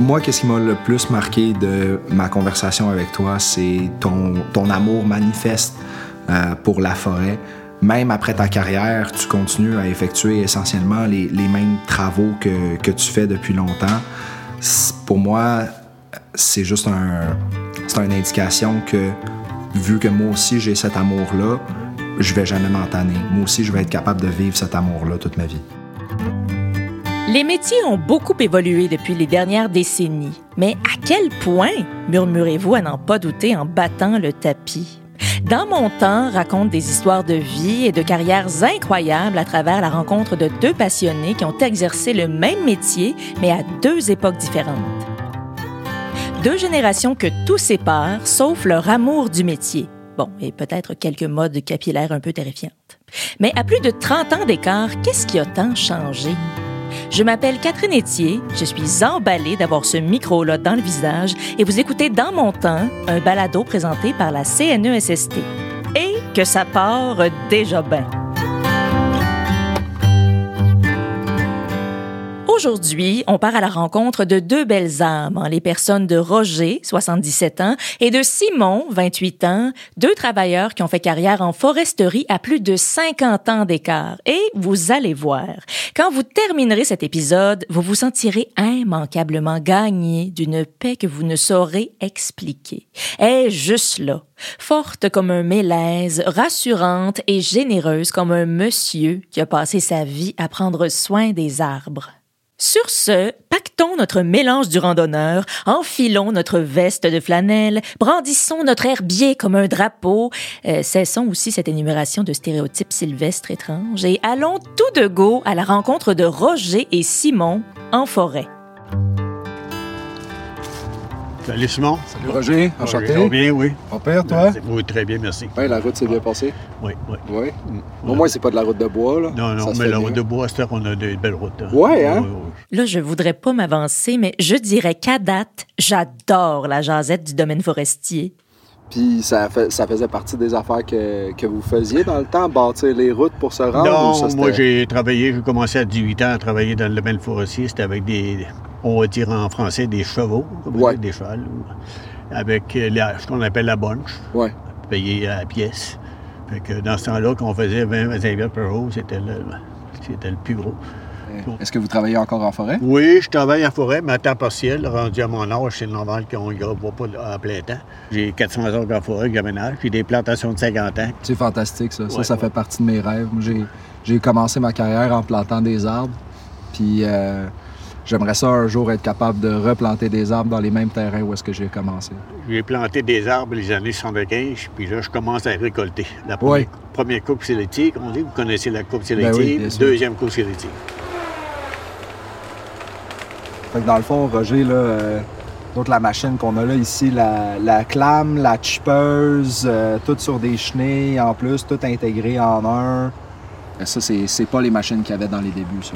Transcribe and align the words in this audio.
Moi, 0.00 0.22
qu'est-ce 0.22 0.40
qui 0.40 0.46
m'a 0.46 0.58
le 0.58 0.76
plus 0.76 1.10
marqué 1.10 1.52
de 1.52 2.00
ma 2.08 2.30
conversation 2.30 2.88
avec 2.88 3.12
toi, 3.12 3.38
c'est 3.38 3.90
ton, 4.00 4.32
ton 4.54 4.70
amour 4.70 5.04
manifeste 5.04 5.76
euh, 6.30 6.54
pour 6.54 6.80
la 6.80 6.94
forêt. 6.94 7.38
Même 7.82 8.10
après 8.10 8.32
ta 8.32 8.48
carrière, 8.48 9.12
tu 9.12 9.28
continues 9.28 9.76
à 9.76 9.86
effectuer 9.86 10.40
essentiellement 10.40 11.04
les, 11.04 11.28
les 11.28 11.46
mêmes 11.48 11.76
travaux 11.86 12.32
que, 12.40 12.76
que, 12.76 12.90
tu 12.90 13.12
fais 13.12 13.26
depuis 13.26 13.52
longtemps. 13.52 14.00
Pour 15.04 15.18
moi, 15.18 15.64
c'est 16.34 16.64
juste 16.64 16.88
un, 16.88 17.36
c'est 17.86 18.02
une 18.02 18.12
indication 18.12 18.80
que, 18.86 19.10
vu 19.74 19.98
que 19.98 20.08
moi 20.08 20.30
aussi 20.30 20.60
j'ai 20.60 20.74
cet 20.74 20.96
amour-là, 20.96 21.58
je 22.18 22.32
vais 22.32 22.46
jamais 22.46 22.70
m'entanner. 22.70 23.18
Moi 23.32 23.44
aussi, 23.44 23.64
je 23.64 23.72
vais 23.72 23.82
être 23.82 23.90
capable 23.90 24.22
de 24.22 24.28
vivre 24.28 24.56
cet 24.56 24.74
amour-là 24.74 25.18
toute 25.18 25.36
ma 25.36 25.44
vie. 25.44 25.60
Les 27.32 27.44
métiers 27.44 27.84
ont 27.86 27.96
beaucoup 27.96 28.34
évolué 28.40 28.88
depuis 28.88 29.14
les 29.14 29.28
dernières 29.28 29.68
décennies. 29.68 30.40
Mais 30.56 30.76
à 30.84 30.98
quel 31.06 31.28
point, 31.44 31.70
murmurez-vous 32.08 32.74
à 32.74 32.80
n'en 32.80 32.98
pas 32.98 33.20
douter 33.20 33.54
en 33.54 33.64
battant 33.64 34.18
le 34.18 34.32
tapis? 34.32 35.00
Dans 35.44 35.64
mon 35.64 35.90
temps 35.90 36.28
raconte 36.32 36.70
des 36.70 36.90
histoires 36.90 37.22
de 37.22 37.34
vie 37.34 37.86
et 37.86 37.92
de 37.92 38.02
carrières 38.02 38.64
incroyables 38.64 39.38
à 39.38 39.44
travers 39.44 39.80
la 39.80 39.90
rencontre 39.90 40.34
de 40.34 40.50
deux 40.60 40.74
passionnés 40.74 41.34
qui 41.34 41.44
ont 41.44 41.56
exercé 41.58 42.14
le 42.14 42.26
même 42.26 42.64
métier, 42.64 43.14
mais 43.40 43.52
à 43.52 43.62
deux 43.80 44.10
époques 44.10 44.38
différentes. 44.38 44.74
Deux 46.42 46.56
générations 46.56 47.14
que 47.14 47.28
tout 47.46 47.58
sépare, 47.58 48.26
sauf 48.26 48.64
leur 48.64 48.88
amour 48.88 49.30
du 49.30 49.44
métier. 49.44 49.86
Bon, 50.18 50.30
et 50.40 50.50
peut-être 50.50 50.94
quelques 50.94 51.22
modes 51.22 51.62
capillaires 51.64 52.10
un 52.10 52.18
peu 52.18 52.32
terrifiantes. 52.32 52.98
Mais 53.38 53.52
à 53.54 53.62
plus 53.62 53.80
de 53.80 53.90
30 53.90 54.32
ans 54.32 54.44
d'écart, 54.46 55.00
qu'est-ce 55.02 55.28
qui 55.28 55.38
a 55.38 55.44
tant 55.44 55.76
changé? 55.76 56.30
Je 57.10 57.22
m'appelle 57.22 57.58
Catherine 57.58 57.92
Etier, 57.92 58.40
je 58.54 58.64
suis 58.64 59.04
emballée 59.04 59.56
d'avoir 59.56 59.84
ce 59.84 59.96
micro-là 59.96 60.58
dans 60.58 60.74
le 60.74 60.82
visage 60.82 61.34
et 61.58 61.64
vous 61.64 61.78
écoutez 61.78 62.10
Dans 62.10 62.32
mon 62.32 62.52
temps, 62.52 62.88
un 63.08 63.20
balado 63.20 63.64
présenté 63.64 64.12
par 64.12 64.30
la 64.30 64.44
CNESST. 64.44 65.34
Et 65.96 66.16
que 66.34 66.44
ça 66.44 66.64
part 66.64 67.16
déjà 67.48 67.82
bien. 67.82 68.19
Aujourd'hui, 72.60 73.24
on 73.26 73.38
part 73.38 73.56
à 73.56 73.62
la 73.62 73.70
rencontre 73.70 74.26
de 74.26 74.38
deux 74.38 74.66
belles 74.66 75.00
âmes, 75.00 75.42
les 75.50 75.62
personnes 75.62 76.06
de 76.06 76.18
Roger, 76.18 76.80
77 76.82 77.62
ans, 77.62 77.74
et 78.00 78.10
de 78.10 78.22
Simon, 78.22 78.84
28 78.90 79.44
ans, 79.44 79.72
deux 79.96 80.14
travailleurs 80.14 80.74
qui 80.74 80.82
ont 80.82 80.86
fait 80.86 81.00
carrière 81.00 81.40
en 81.40 81.54
foresterie 81.54 82.26
à 82.28 82.38
plus 82.38 82.60
de 82.60 82.76
50 82.76 83.48
ans 83.48 83.64
d'écart. 83.64 84.18
Et 84.26 84.38
vous 84.54 84.92
allez 84.92 85.14
voir, 85.14 85.48
quand 85.96 86.10
vous 86.10 86.22
terminerez 86.22 86.84
cet 86.84 87.02
épisode, 87.02 87.64
vous 87.70 87.80
vous 87.80 87.94
sentirez 87.94 88.48
immanquablement 88.58 89.58
gagné 89.58 90.26
d'une 90.26 90.66
paix 90.66 90.96
que 90.96 91.06
vous 91.06 91.22
ne 91.22 91.36
saurez 91.36 91.92
expliquer. 92.02 92.88
est 93.18 93.48
juste 93.48 94.00
là, 94.00 94.24
forte 94.58 95.08
comme 95.08 95.30
un 95.30 95.44
mélèze, 95.44 96.22
rassurante 96.26 97.22
et 97.26 97.40
généreuse 97.40 98.10
comme 98.10 98.32
un 98.32 98.44
monsieur 98.44 99.22
qui 99.30 99.40
a 99.40 99.46
passé 99.46 99.80
sa 99.80 100.04
vie 100.04 100.34
à 100.36 100.50
prendre 100.50 100.88
soin 100.88 101.30
des 101.30 101.62
arbres. 101.62 102.19
Sur 102.62 102.90
ce, 102.90 103.32
pactons 103.48 103.96
notre 103.96 104.20
mélange 104.20 104.68
du 104.68 104.78
randonneur, 104.78 105.46
enfilons 105.64 106.30
notre 106.30 106.58
veste 106.58 107.06
de 107.06 107.18
flanelle, 107.18 107.80
brandissons 107.98 108.64
notre 108.64 108.84
herbier 108.84 109.34
comme 109.34 109.54
un 109.54 109.66
drapeau, 109.66 110.30
euh, 110.66 110.82
cessons 110.82 111.26
aussi 111.30 111.52
cette 111.52 111.68
énumération 111.68 112.22
de 112.22 112.34
stéréotypes 112.34 112.92
sylvestres 112.92 113.50
étranges 113.50 114.04
et 114.04 114.20
allons 114.22 114.58
tout 114.58 115.00
de 115.00 115.06
go 115.06 115.42
à 115.46 115.54
la 115.54 115.64
rencontre 115.64 116.12
de 116.12 116.24
Roger 116.24 116.86
et 116.92 117.02
Simon 117.02 117.62
en 117.92 118.04
forêt. 118.04 118.46
Salut 121.46 121.68
Simon. 121.68 121.98
Salut 122.06 122.28
Roger, 122.28 122.70
enchanté. 122.78 123.14
Ça 123.14 123.28
bien, 123.28 123.50
oui. 123.50 123.72
Mon 123.90 123.98
père, 123.98 124.24
toi? 124.24 124.52
Oui, 124.68 124.84
très 124.84 125.04
bien, 125.04 125.18
merci. 125.18 125.46
Oui, 125.56 125.68
la 125.68 125.80
route 125.80 125.96
s'est 125.96 126.06
bien 126.06 126.20
passée? 126.20 126.52
Oui, 126.82 126.92
oui. 127.08 127.16
Oui? 127.30 127.80
Au 128.06 128.14
moins, 128.14 128.28
c'est 128.28 128.38
pas 128.38 128.50
de 128.50 128.56
la 128.56 128.62
route 128.62 128.78
de 128.78 128.86
bois, 128.86 129.20
là. 129.20 129.30
Non, 129.30 129.54
non, 129.54 129.72
mais 129.78 129.88
la 129.88 129.98
route 129.98 130.12
de 130.12 130.22
bois, 130.22 130.48
c'est 130.48 130.68
qu'on 130.68 130.84
a 130.84 130.94
de 130.94 131.16
belles 131.16 131.34
routes. 131.34 131.62
Oui, 131.72 132.04
hein? 132.04 132.24
Là, 132.70 132.84
je 132.84 133.00
voudrais 133.00 133.32
pas 133.32 133.52
m'avancer, 133.52 134.18
mais 134.18 134.34
je 134.38 134.56
dirais 134.56 134.94
qu'à 134.94 135.18
date, 135.18 135.66
j'adore 135.78 136.68
la 136.68 136.82
jasette 136.82 137.24
du 137.24 137.34
domaine 137.34 137.62
forestier. 137.62 138.34
Puis 138.90 139.22
ça, 139.22 139.48
ça 139.68 139.86
faisait 139.86 140.08
partie 140.08 140.36
des 140.36 140.52
affaires 140.52 140.84
que, 140.84 141.32
que, 141.32 141.46
vous 141.46 141.62
faisiez 141.62 142.02
dans 142.02 142.18
le 142.18 142.24
temps, 142.24 142.48
bâtir 142.48 142.94
les 142.94 143.12
routes 143.12 143.32
pour 143.38 143.52
se 143.52 143.62
rendre? 143.62 143.84
Non, 143.84 144.34
moi 144.36 144.50
j'ai 144.50 144.84
travaillé, 144.86 145.32
j'ai 145.32 145.40
commencé 145.42 145.78
à 145.78 145.84
18 145.84 146.22
ans 146.22 146.32
à 146.32 146.38
travailler 146.38 146.74
dans 146.74 146.88
le 146.88 146.96
domaine 146.96 147.20
forestier. 147.20 147.68
C'était 147.68 147.84
avec 147.84 148.04
des, 148.04 148.46
on 148.82 149.00
va 149.00 149.06
dire 149.06 149.28
en 149.30 149.48
français, 149.48 149.86
des 149.86 150.02
chevaux, 150.02 150.44
ouais. 150.66 150.96
des 150.96 151.12
chevaux, 151.12 151.30
avec 152.32 152.74
la, 152.74 153.18
ce 153.18 153.28
qu'on 153.28 153.40
appelle 153.42 153.66
la 153.66 153.76
bunch, 153.76 154.10
ouais. 154.34 154.52
payé 154.88 155.28
à 155.28 155.40
la 155.40 155.46
pièce. 155.46 155.98
Fait 156.48 156.60
que 156.60 156.80
dans 156.80 156.98
ce 156.98 157.04
temps-là, 157.06 157.36
qu'on 157.36 157.54
faisait 157.54 157.84
20-25 157.84 158.48
par 158.48 158.70
jour, 158.70 158.88
c'était 158.90 159.20
le, 159.20 159.44
c'était 160.00 160.30
le 160.32 160.36
plus 160.42 160.56
gros. 160.56 160.74
Est-ce 161.60 161.72
que 161.72 161.78
vous 161.78 161.86
travaillez 161.88 162.16
encore 162.16 162.42
en 162.42 162.52
forêt? 162.52 162.78
Oui, 162.82 163.20
je 163.22 163.28
travaille 163.28 163.66
en 163.66 163.70
forêt, 163.70 164.00
mais 164.02 164.12
à 164.12 164.18
temps 164.18 164.36
partiel. 164.36 164.86
Rendu 164.86 165.22
à 165.22 165.28
mon 165.28 165.50
âge, 165.50 165.76
c'est 165.78 165.86
normal 165.86 166.26
qu'on 166.30 166.50
ne 166.50 166.58
va 166.58 166.90
pas 166.90 167.32
à 167.32 167.38
plein 167.38 167.60
temps. 167.60 167.78
J'ai 168.10 168.32
400 168.32 168.64
heures 168.66 168.86
en 168.90 169.00
forêt 169.00 169.28
que 169.28 169.34
j'aménage. 169.34 169.76
J'ai 169.82 169.90
des 169.90 170.04
plantations 170.04 170.52
de 170.52 170.58
50 170.58 170.98
ans. 170.98 171.10
C'est 171.22 171.34
fantastique, 171.34 171.92
ça. 171.92 172.04
Ouais, 172.04 172.10
ça, 172.10 172.24
ça 172.24 172.34
ouais. 172.34 172.40
fait 172.40 172.50
partie 172.50 172.82
de 172.82 172.90
mes 172.90 173.00
rêves. 173.00 173.28
J'ai 174.04 174.18
commencé 174.18 174.60
ma 174.60 174.72
carrière 174.72 175.14
en 175.14 175.22
plantant 175.22 175.60
des 175.60 175.86
arbres. 175.86 176.14
Puis 176.72 177.00
euh, 177.04 177.46
j'aimerais 178.04 178.34
ça 178.34 178.48
un 178.48 178.66
jour 178.66 178.90
être 178.90 179.02
capable 179.02 179.40
de 179.40 179.52
replanter 179.52 180.08
des 180.08 180.32
arbres 180.32 180.50
dans 180.50 180.60
les 180.60 180.70
mêmes 180.70 180.90
terrains 180.90 181.22
où 181.22 181.32
est-ce 181.32 181.44
que 181.44 181.52
j'ai 181.52 181.66
commencé. 181.66 182.12
J'ai 182.48 182.62
planté 182.62 183.02
des 183.02 183.28
arbres 183.28 183.54
les 183.54 183.70
années 183.72 183.92
75, 183.92 184.70
puis 184.74 184.86
là, 184.86 185.00
je 185.00 185.10
commence 185.10 185.46
à 185.46 185.50
récolter. 185.50 186.06
La 186.28 186.36
première, 186.36 186.66
oui. 186.66 186.68
première 186.92 187.24
coupe 187.24 187.44
sélective, 187.44 187.92
on 188.02 188.10
dit, 188.10 188.20
vous 188.20 188.30
connaissez 188.34 188.70
la 188.70 188.82
coupe 188.82 189.04
sélective. 189.04 189.60
Ben 189.60 189.68
oui, 189.68 189.78
deuxième 189.78 190.14
coupe 190.14 190.30
sélective. 190.30 190.70
Fait 193.72 193.80
que 193.80 193.86
dans 193.86 193.96
le 193.96 194.02
fond, 194.02 194.26
Roger, 194.26 194.64
là, 194.64 194.74
euh, 194.74 195.20
toute 195.74 195.88
la 195.88 196.00
machine 196.00 196.36
qu'on 196.36 196.56
a 196.56 196.64
là 196.64 196.74
ici, 196.74 197.10
la, 197.10 197.58
la 197.62 197.84
clame, 197.84 198.36
la 198.38 198.56
chippeuse, 198.60 199.64
euh, 199.64 199.98
tout 200.04 200.16
sur 200.18 200.40
des 200.40 200.56
chenilles 200.56 201.20
en 201.20 201.34
plus, 201.34 201.64
tout 201.64 201.78
intégré 201.82 202.40
en 202.40 202.64
un. 202.64 203.12
Ça, 203.84 204.00
c'est 204.00 204.46
pas 204.46 204.60
les 204.60 204.70
machines 204.70 205.02
qu'il 205.02 205.12
y 205.14 205.18
avait 205.18 205.28
dans 205.28 205.40
les 205.40 205.50
débuts, 205.50 205.82
ça. 205.82 205.92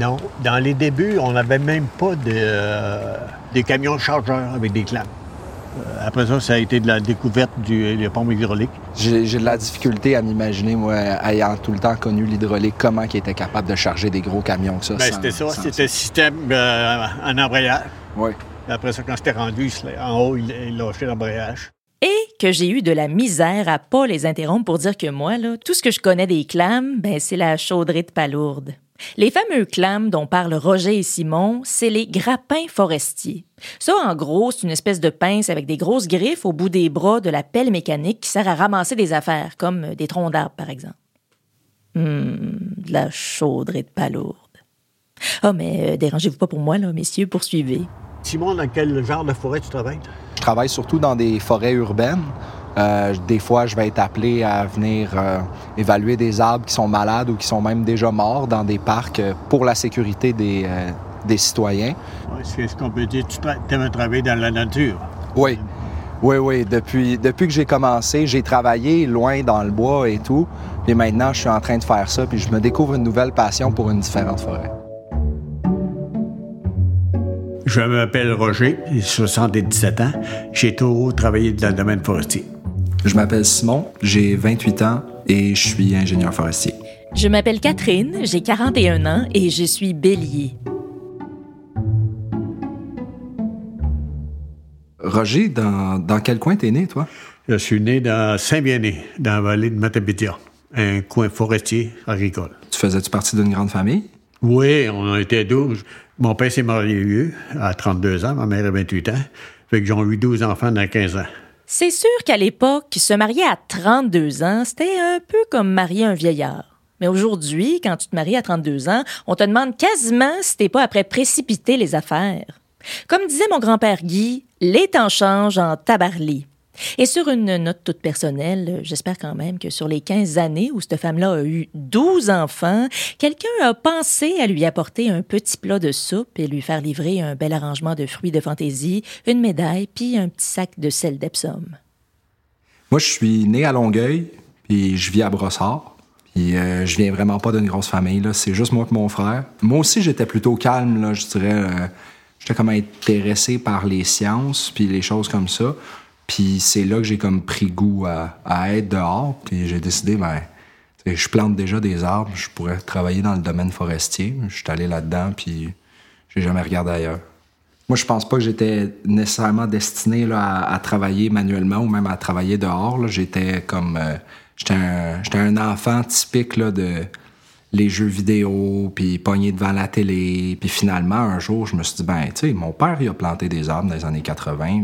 Non. 0.00 0.16
Dans 0.42 0.62
les 0.62 0.74
débuts, 0.74 1.18
on 1.20 1.32
n'avait 1.32 1.60
même 1.60 1.86
pas 1.98 2.14
de, 2.16 2.32
euh, 2.34 3.16
des 3.54 3.62
camions 3.62 3.96
chargeurs 3.98 4.52
avec 4.54 4.72
des 4.72 4.82
clames. 4.82 5.06
Après 6.00 6.26
ça, 6.26 6.40
ça 6.40 6.54
a 6.54 6.58
été 6.58 6.80
de 6.80 6.86
la 6.86 7.00
découverte 7.00 7.50
du, 7.58 7.96
des 7.96 8.08
pompes 8.08 8.32
hydrauliques. 8.32 8.70
J'ai 8.94 9.24
de 9.24 9.44
la 9.44 9.56
difficulté 9.56 10.16
à 10.16 10.22
m'imaginer, 10.22 10.76
moi, 10.76 10.96
ayant 10.96 11.56
tout 11.56 11.72
le 11.72 11.78
temps 11.78 11.96
connu 11.96 12.24
l'hydraulique, 12.24 12.74
comment 12.78 13.02
il 13.02 13.16
était 13.16 13.34
capable 13.34 13.68
de 13.68 13.74
charger 13.74 14.10
des 14.10 14.20
gros 14.20 14.40
camions 14.40 14.78
que 14.78 14.86
ça. 14.86 14.94
Ben, 14.94 15.12
c'était 15.12 15.30
ça, 15.30 15.48
c'était 15.50 15.82
le 15.82 15.88
système 15.88 16.34
euh, 16.50 17.06
en 17.24 17.38
embrayage. 17.38 17.86
Oui. 18.16 18.30
Après 18.68 18.92
ça, 18.92 19.02
quand 19.02 19.16
c'était 19.16 19.32
rendu, 19.32 19.70
en 20.00 20.20
haut, 20.20 20.36
il, 20.36 20.50
il 20.68 20.76
lâchait 20.76 21.06
l'embrayage. 21.06 21.70
Et 22.02 22.38
que 22.38 22.52
j'ai 22.52 22.68
eu 22.68 22.82
de 22.82 22.92
la 22.92 23.08
misère 23.08 23.68
à 23.68 23.78
pas 23.78 24.06
les 24.06 24.26
interrompre 24.26 24.64
pour 24.64 24.78
dire 24.78 24.96
que 24.96 25.08
moi, 25.10 25.38
là, 25.38 25.56
tout 25.56 25.74
ce 25.74 25.82
que 25.82 25.90
je 25.90 26.00
connais 26.00 26.26
des 26.26 26.44
clames, 26.44 27.00
ben, 27.00 27.18
c'est 27.20 27.36
la 27.36 27.56
chaudrée 27.56 28.02
de 28.02 28.10
palourde. 28.10 28.74
Les 29.16 29.30
fameux 29.30 29.64
clames 29.64 30.10
dont 30.10 30.26
parlent 30.26 30.54
Roger 30.54 30.98
et 30.98 31.02
Simon, 31.02 31.60
c'est 31.64 31.90
les 31.90 32.06
grappins 32.06 32.66
forestiers. 32.68 33.44
Ça, 33.78 33.94
en 34.04 34.14
gros, 34.14 34.50
c'est 34.50 34.62
une 34.62 34.70
espèce 34.70 35.00
de 35.00 35.10
pince 35.10 35.50
avec 35.50 35.66
des 35.66 35.76
grosses 35.76 36.08
griffes 36.08 36.44
au 36.44 36.52
bout 36.52 36.68
des 36.68 36.88
bras 36.88 37.20
de 37.20 37.30
la 37.30 37.42
pelle 37.42 37.70
mécanique 37.70 38.20
qui 38.20 38.28
sert 38.28 38.48
à 38.48 38.54
ramasser 38.54 38.96
des 38.96 39.12
affaires, 39.12 39.56
comme 39.56 39.94
des 39.94 40.06
troncs 40.06 40.32
d'arbres, 40.32 40.54
par 40.56 40.70
exemple. 40.70 40.96
Hum, 41.96 42.58
de 42.76 42.92
la 42.92 43.10
chaudrée 43.10 43.82
de 43.82 43.88
palourde. 43.88 44.36
Ah, 45.42 45.48
oh, 45.48 45.52
mais 45.54 45.92
euh, 45.92 45.96
dérangez-vous 45.96 46.36
pas 46.36 46.46
pour 46.46 46.58
moi, 46.58 46.76
là, 46.76 46.92
messieurs, 46.92 47.26
poursuivez. 47.26 47.82
Simon, 48.22 48.54
dans 48.54 48.68
quel 48.68 49.02
genre 49.04 49.24
de 49.24 49.32
forêt 49.32 49.60
tu 49.60 49.70
travailles? 49.70 50.00
Je 50.36 50.42
travaille 50.42 50.68
surtout 50.68 50.98
dans 50.98 51.16
des 51.16 51.38
forêts 51.40 51.72
urbaines. 51.72 52.24
Euh, 52.78 53.14
des 53.26 53.38
fois, 53.38 53.66
je 53.66 53.74
vais 53.74 53.88
être 53.88 53.98
appelé 53.98 54.42
à 54.42 54.66
venir 54.66 55.10
euh, 55.16 55.38
évaluer 55.78 56.16
des 56.16 56.40
arbres 56.40 56.66
qui 56.66 56.74
sont 56.74 56.88
malades 56.88 57.30
ou 57.30 57.36
qui 57.36 57.46
sont 57.46 57.62
même 57.62 57.84
déjà 57.84 58.10
morts 58.10 58.46
dans 58.46 58.64
des 58.64 58.78
parcs 58.78 59.20
euh, 59.20 59.32
pour 59.48 59.64
la 59.64 59.74
sécurité 59.74 60.34
des, 60.34 60.64
euh, 60.66 60.90
des 61.26 61.38
citoyens. 61.38 61.94
Oui, 62.32 62.40
c'est 62.42 62.68
ce 62.68 62.76
qu'on 62.76 62.90
peut 62.90 63.06
dire. 63.06 63.26
Tu 63.26 63.38
aimes 63.74 63.90
travailler 63.90 64.22
dans 64.22 64.38
la 64.38 64.50
nature. 64.50 64.98
Oui. 65.34 65.58
Oui, 66.22 66.36
oui. 66.36 66.64
Depuis, 66.64 67.18
depuis 67.18 67.46
que 67.46 67.52
j'ai 67.52 67.64
commencé, 67.64 68.26
j'ai 68.26 68.42
travaillé 68.42 69.06
loin 69.06 69.42
dans 69.42 69.62
le 69.62 69.70
bois 69.70 70.08
et 70.08 70.18
tout. 70.18 70.46
Puis 70.84 70.94
maintenant, 70.94 71.32
je 71.32 71.40
suis 71.40 71.48
en 71.48 71.60
train 71.60 71.78
de 71.78 71.84
faire 71.84 72.08
ça, 72.08 72.26
puis 72.26 72.38
je 72.38 72.50
me 72.50 72.60
découvre 72.60 72.94
une 72.94 73.02
nouvelle 73.02 73.32
passion 73.32 73.72
pour 73.72 73.90
une 73.90 74.00
différente 74.00 74.40
forêt. 74.40 74.70
Je 77.66 77.80
m'appelle 77.80 78.32
Roger, 78.32 78.78
j'ai 78.92 79.00
77 79.00 80.00
ans. 80.00 80.12
J'ai 80.52 80.76
toujours 80.76 81.14
travaillé 81.14 81.52
dans 81.52 81.68
le 81.68 81.74
domaine 81.74 82.02
forestier. 82.02 82.46
Je 83.06 83.14
m'appelle 83.14 83.44
Simon, 83.44 83.86
j'ai 84.02 84.34
28 84.34 84.82
ans 84.82 85.02
et 85.28 85.54
je 85.54 85.68
suis 85.68 85.94
ingénieur 85.94 86.34
forestier. 86.34 86.74
Je 87.14 87.28
m'appelle 87.28 87.60
Catherine, 87.60 88.18
j'ai 88.24 88.40
41 88.40 89.06
ans 89.06 89.28
et 89.32 89.48
je 89.48 89.62
suis 89.62 89.94
bélier. 89.94 90.54
Roger, 94.98 95.48
dans, 95.48 96.00
dans 96.00 96.18
quel 96.18 96.40
coin 96.40 96.56
t'es 96.56 96.72
né, 96.72 96.88
toi? 96.88 97.06
Je 97.48 97.56
suis 97.58 97.80
né 97.80 98.00
dans 98.00 98.36
Saint-Bien-Né, 98.38 99.04
dans 99.20 99.34
la 99.34 99.40
vallée 99.40 99.70
de 99.70 99.78
Matapédia, 99.78 100.36
un 100.74 101.00
coin 101.02 101.28
forestier 101.28 101.92
agricole. 102.08 102.50
Tu 102.72 102.80
faisais-tu 102.80 103.08
partie 103.08 103.36
d'une 103.36 103.52
grande 103.52 103.70
famille? 103.70 104.02
Oui, 104.42 104.88
on 104.92 105.12
a 105.12 105.20
été 105.20 105.44
12. 105.44 105.84
Mon 106.18 106.34
père 106.34 106.50
s'est 106.50 106.64
marié 106.64 107.30
à 107.56 107.72
32 107.72 108.24
ans, 108.24 108.34
ma 108.34 108.46
mère 108.46 108.66
a 108.66 108.72
28 108.72 109.08
ans. 109.10 109.12
Fait 109.70 109.80
que 109.80 109.86
j'ai 109.86 109.94
eu 109.94 110.16
12 110.16 110.42
enfants 110.42 110.72
dans 110.72 110.88
15 110.88 111.18
ans. 111.18 111.26
C'est 111.68 111.90
sûr 111.90 112.08
qu'à 112.24 112.36
l'époque, 112.36 112.94
se 112.96 113.12
marier 113.12 113.42
à 113.42 113.56
32 113.56 114.44
ans, 114.44 114.62
c'était 114.64 115.00
un 115.00 115.18
peu 115.18 115.38
comme 115.50 115.68
marier 115.68 116.04
un 116.04 116.14
vieillard. 116.14 116.80
Mais 117.00 117.08
aujourd'hui, 117.08 117.80
quand 117.82 117.96
tu 117.96 118.06
te 118.06 118.14
maries 118.14 118.36
à 118.36 118.42
32 118.42 118.88
ans, 118.88 119.02
on 119.26 119.34
te 119.34 119.42
demande 119.42 119.76
quasiment 119.76 120.32
si 120.42 120.56
t'es 120.56 120.68
pas 120.68 120.82
après 120.82 121.02
précipiter 121.02 121.76
les 121.76 121.96
affaires. 121.96 122.60
Comme 123.08 123.26
disait 123.26 123.48
mon 123.50 123.58
grand-père 123.58 124.04
Guy, 124.04 124.44
les 124.60 124.86
temps 124.86 125.08
changent 125.08 125.58
en 125.58 125.76
tabarly. 125.76 126.46
Et 126.98 127.06
sur 127.06 127.28
une 127.28 127.56
note 127.56 127.80
toute 127.84 128.00
personnelle, 128.00 128.80
j'espère 128.82 129.18
quand 129.18 129.34
même 129.34 129.58
que 129.58 129.70
sur 129.70 129.88
les 129.88 130.00
15 130.00 130.38
années 130.38 130.70
où 130.72 130.80
cette 130.80 130.96
femme-là 130.96 131.32
a 131.32 131.42
eu 131.42 131.68
12 131.74 132.30
enfants, 132.30 132.88
quelqu'un 133.18 133.48
a 133.62 133.74
pensé 133.74 134.34
à 134.40 134.46
lui 134.46 134.64
apporter 134.64 135.10
un 135.10 135.22
petit 135.22 135.56
plat 135.56 135.78
de 135.78 135.92
soupe 135.92 136.38
et 136.38 136.46
lui 136.46 136.62
faire 136.62 136.80
livrer 136.80 137.20
un 137.20 137.34
bel 137.34 137.52
arrangement 137.52 137.94
de 137.94 138.06
fruits 138.06 138.30
de 138.30 138.40
fantaisie, 138.40 139.02
une 139.26 139.40
médaille, 139.40 139.88
puis 139.92 140.16
un 140.16 140.28
petit 140.28 140.46
sac 140.46 140.70
de 140.78 140.90
sel 140.90 141.18
d'Epsom. 141.18 141.62
Moi, 142.90 143.00
je 143.00 143.06
suis 143.06 143.44
né 143.46 143.64
à 143.64 143.72
Longueuil, 143.72 144.28
puis 144.68 144.96
je 144.96 145.10
vis 145.10 145.22
à 145.22 145.30
Brossard. 145.30 145.96
Puis 146.34 146.54
euh, 146.54 146.84
je 146.84 146.96
viens 146.98 147.10
vraiment 147.12 147.38
pas 147.38 147.50
d'une 147.50 147.66
grosse 147.66 147.88
famille. 147.88 148.22
C'est 148.32 148.54
juste 148.54 148.72
moi 148.72 148.86
et 148.90 148.94
mon 148.94 149.08
frère. 149.08 149.44
Moi 149.62 149.78
aussi, 149.78 150.02
j'étais 150.02 150.26
plutôt 150.26 150.54
calme, 150.56 151.00
là, 151.00 151.14
je 151.14 151.26
dirais. 151.26 151.52
Euh, 151.52 151.86
j'étais 152.38 152.54
comme 152.54 152.68
intéressé 152.68 153.58
par 153.58 153.86
les 153.86 154.04
sciences, 154.04 154.70
puis 154.70 154.86
les 154.86 155.02
choses 155.02 155.28
comme 155.28 155.48
ça. 155.48 155.74
Puis 156.26 156.60
c'est 156.60 156.84
là 156.84 156.96
que 156.96 157.04
j'ai 157.04 157.18
comme 157.18 157.42
pris 157.42 157.66
goût 157.66 158.06
à, 158.06 158.72
être 158.72 158.88
dehors. 158.88 159.38
Puis 159.44 159.68
j'ai 159.68 159.80
décidé, 159.80 160.16
ben, 160.16 160.40
je 161.06 161.28
plante 161.28 161.54
déjà 161.54 161.78
des 161.80 162.02
arbres, 162.02 162.32
je 162.34 162.48
pourrais 162.50 162.78
travailler 162.78 163.22
dans 163.22 163.34
le 163.34 163.40
domaine 163.40 163.70
forestier. 163.70 164.36
Je 164.48 164.56
suis 164.56 164.64
allé 164.68 164.88
là-dedans, 164.88 165.32
puis 165.36 165.72
j'ai 166.28 166.42
jamais 166.42 166.62
regardé 166.62 166.90
ailleurs. 166.90 167.20
Moi, 167.88 167.96
je 167.96 168.04
pense 168.04 168.28
pas 168.28 168.38
que 168.38 168.42
j'étais 168.42 168.92
nécessairement 169.04 169.68
destiné 169.68 170.26
là, 170.26 170.62
à, 170.62 170.78
travailler 170.80 171.30
manuellement 171.30 171.78
ou 171.78 171.88
même 171.88 172.08
à 172.08 172.16
travailler 172.16 172.58
dehors. 172.58 173.06
J'étais 173.06 173.62
comme. 173.62 173.96
Euh, 173.96 174.16
j'étais 174.56 174.74
un, 174.74 175.56
un, 175.56 175.72
enfant 175.72 176.02
typique 176.02 176.56
là, 176.56 176.72
de 176.72 177.04
les 177.72 177.88
jeux 177.88 178.06
vidéo, 178.06 178.90
puis 178.94 179.18
pogné 179.18 179.52
devant 179.52 179.70
la 179.70 179.86
télé. 179.86 180.56
Puis 180.58 180.68
finalement, 180.68 181.14
un 181.14 181.38
jour, 181.38 181.66
je 181.66 181.76
me 181.76 181.84
suis 181.84 181.96
dit, 181.96 182.02
ben, 182.02 182.24
tu 182.26 182.48
sais, 182.48 182.52
mon 182.52 182.72
père, 182.72 182.96
il 183.00 183.08
a 183.08 183.14
planté 183.14 183.48
des 183.48 183.68
arbres 183.68 183.88
dans 183.88 183.94
les 183.94 184.04
années 184.04 184.22
80 184.22 184.82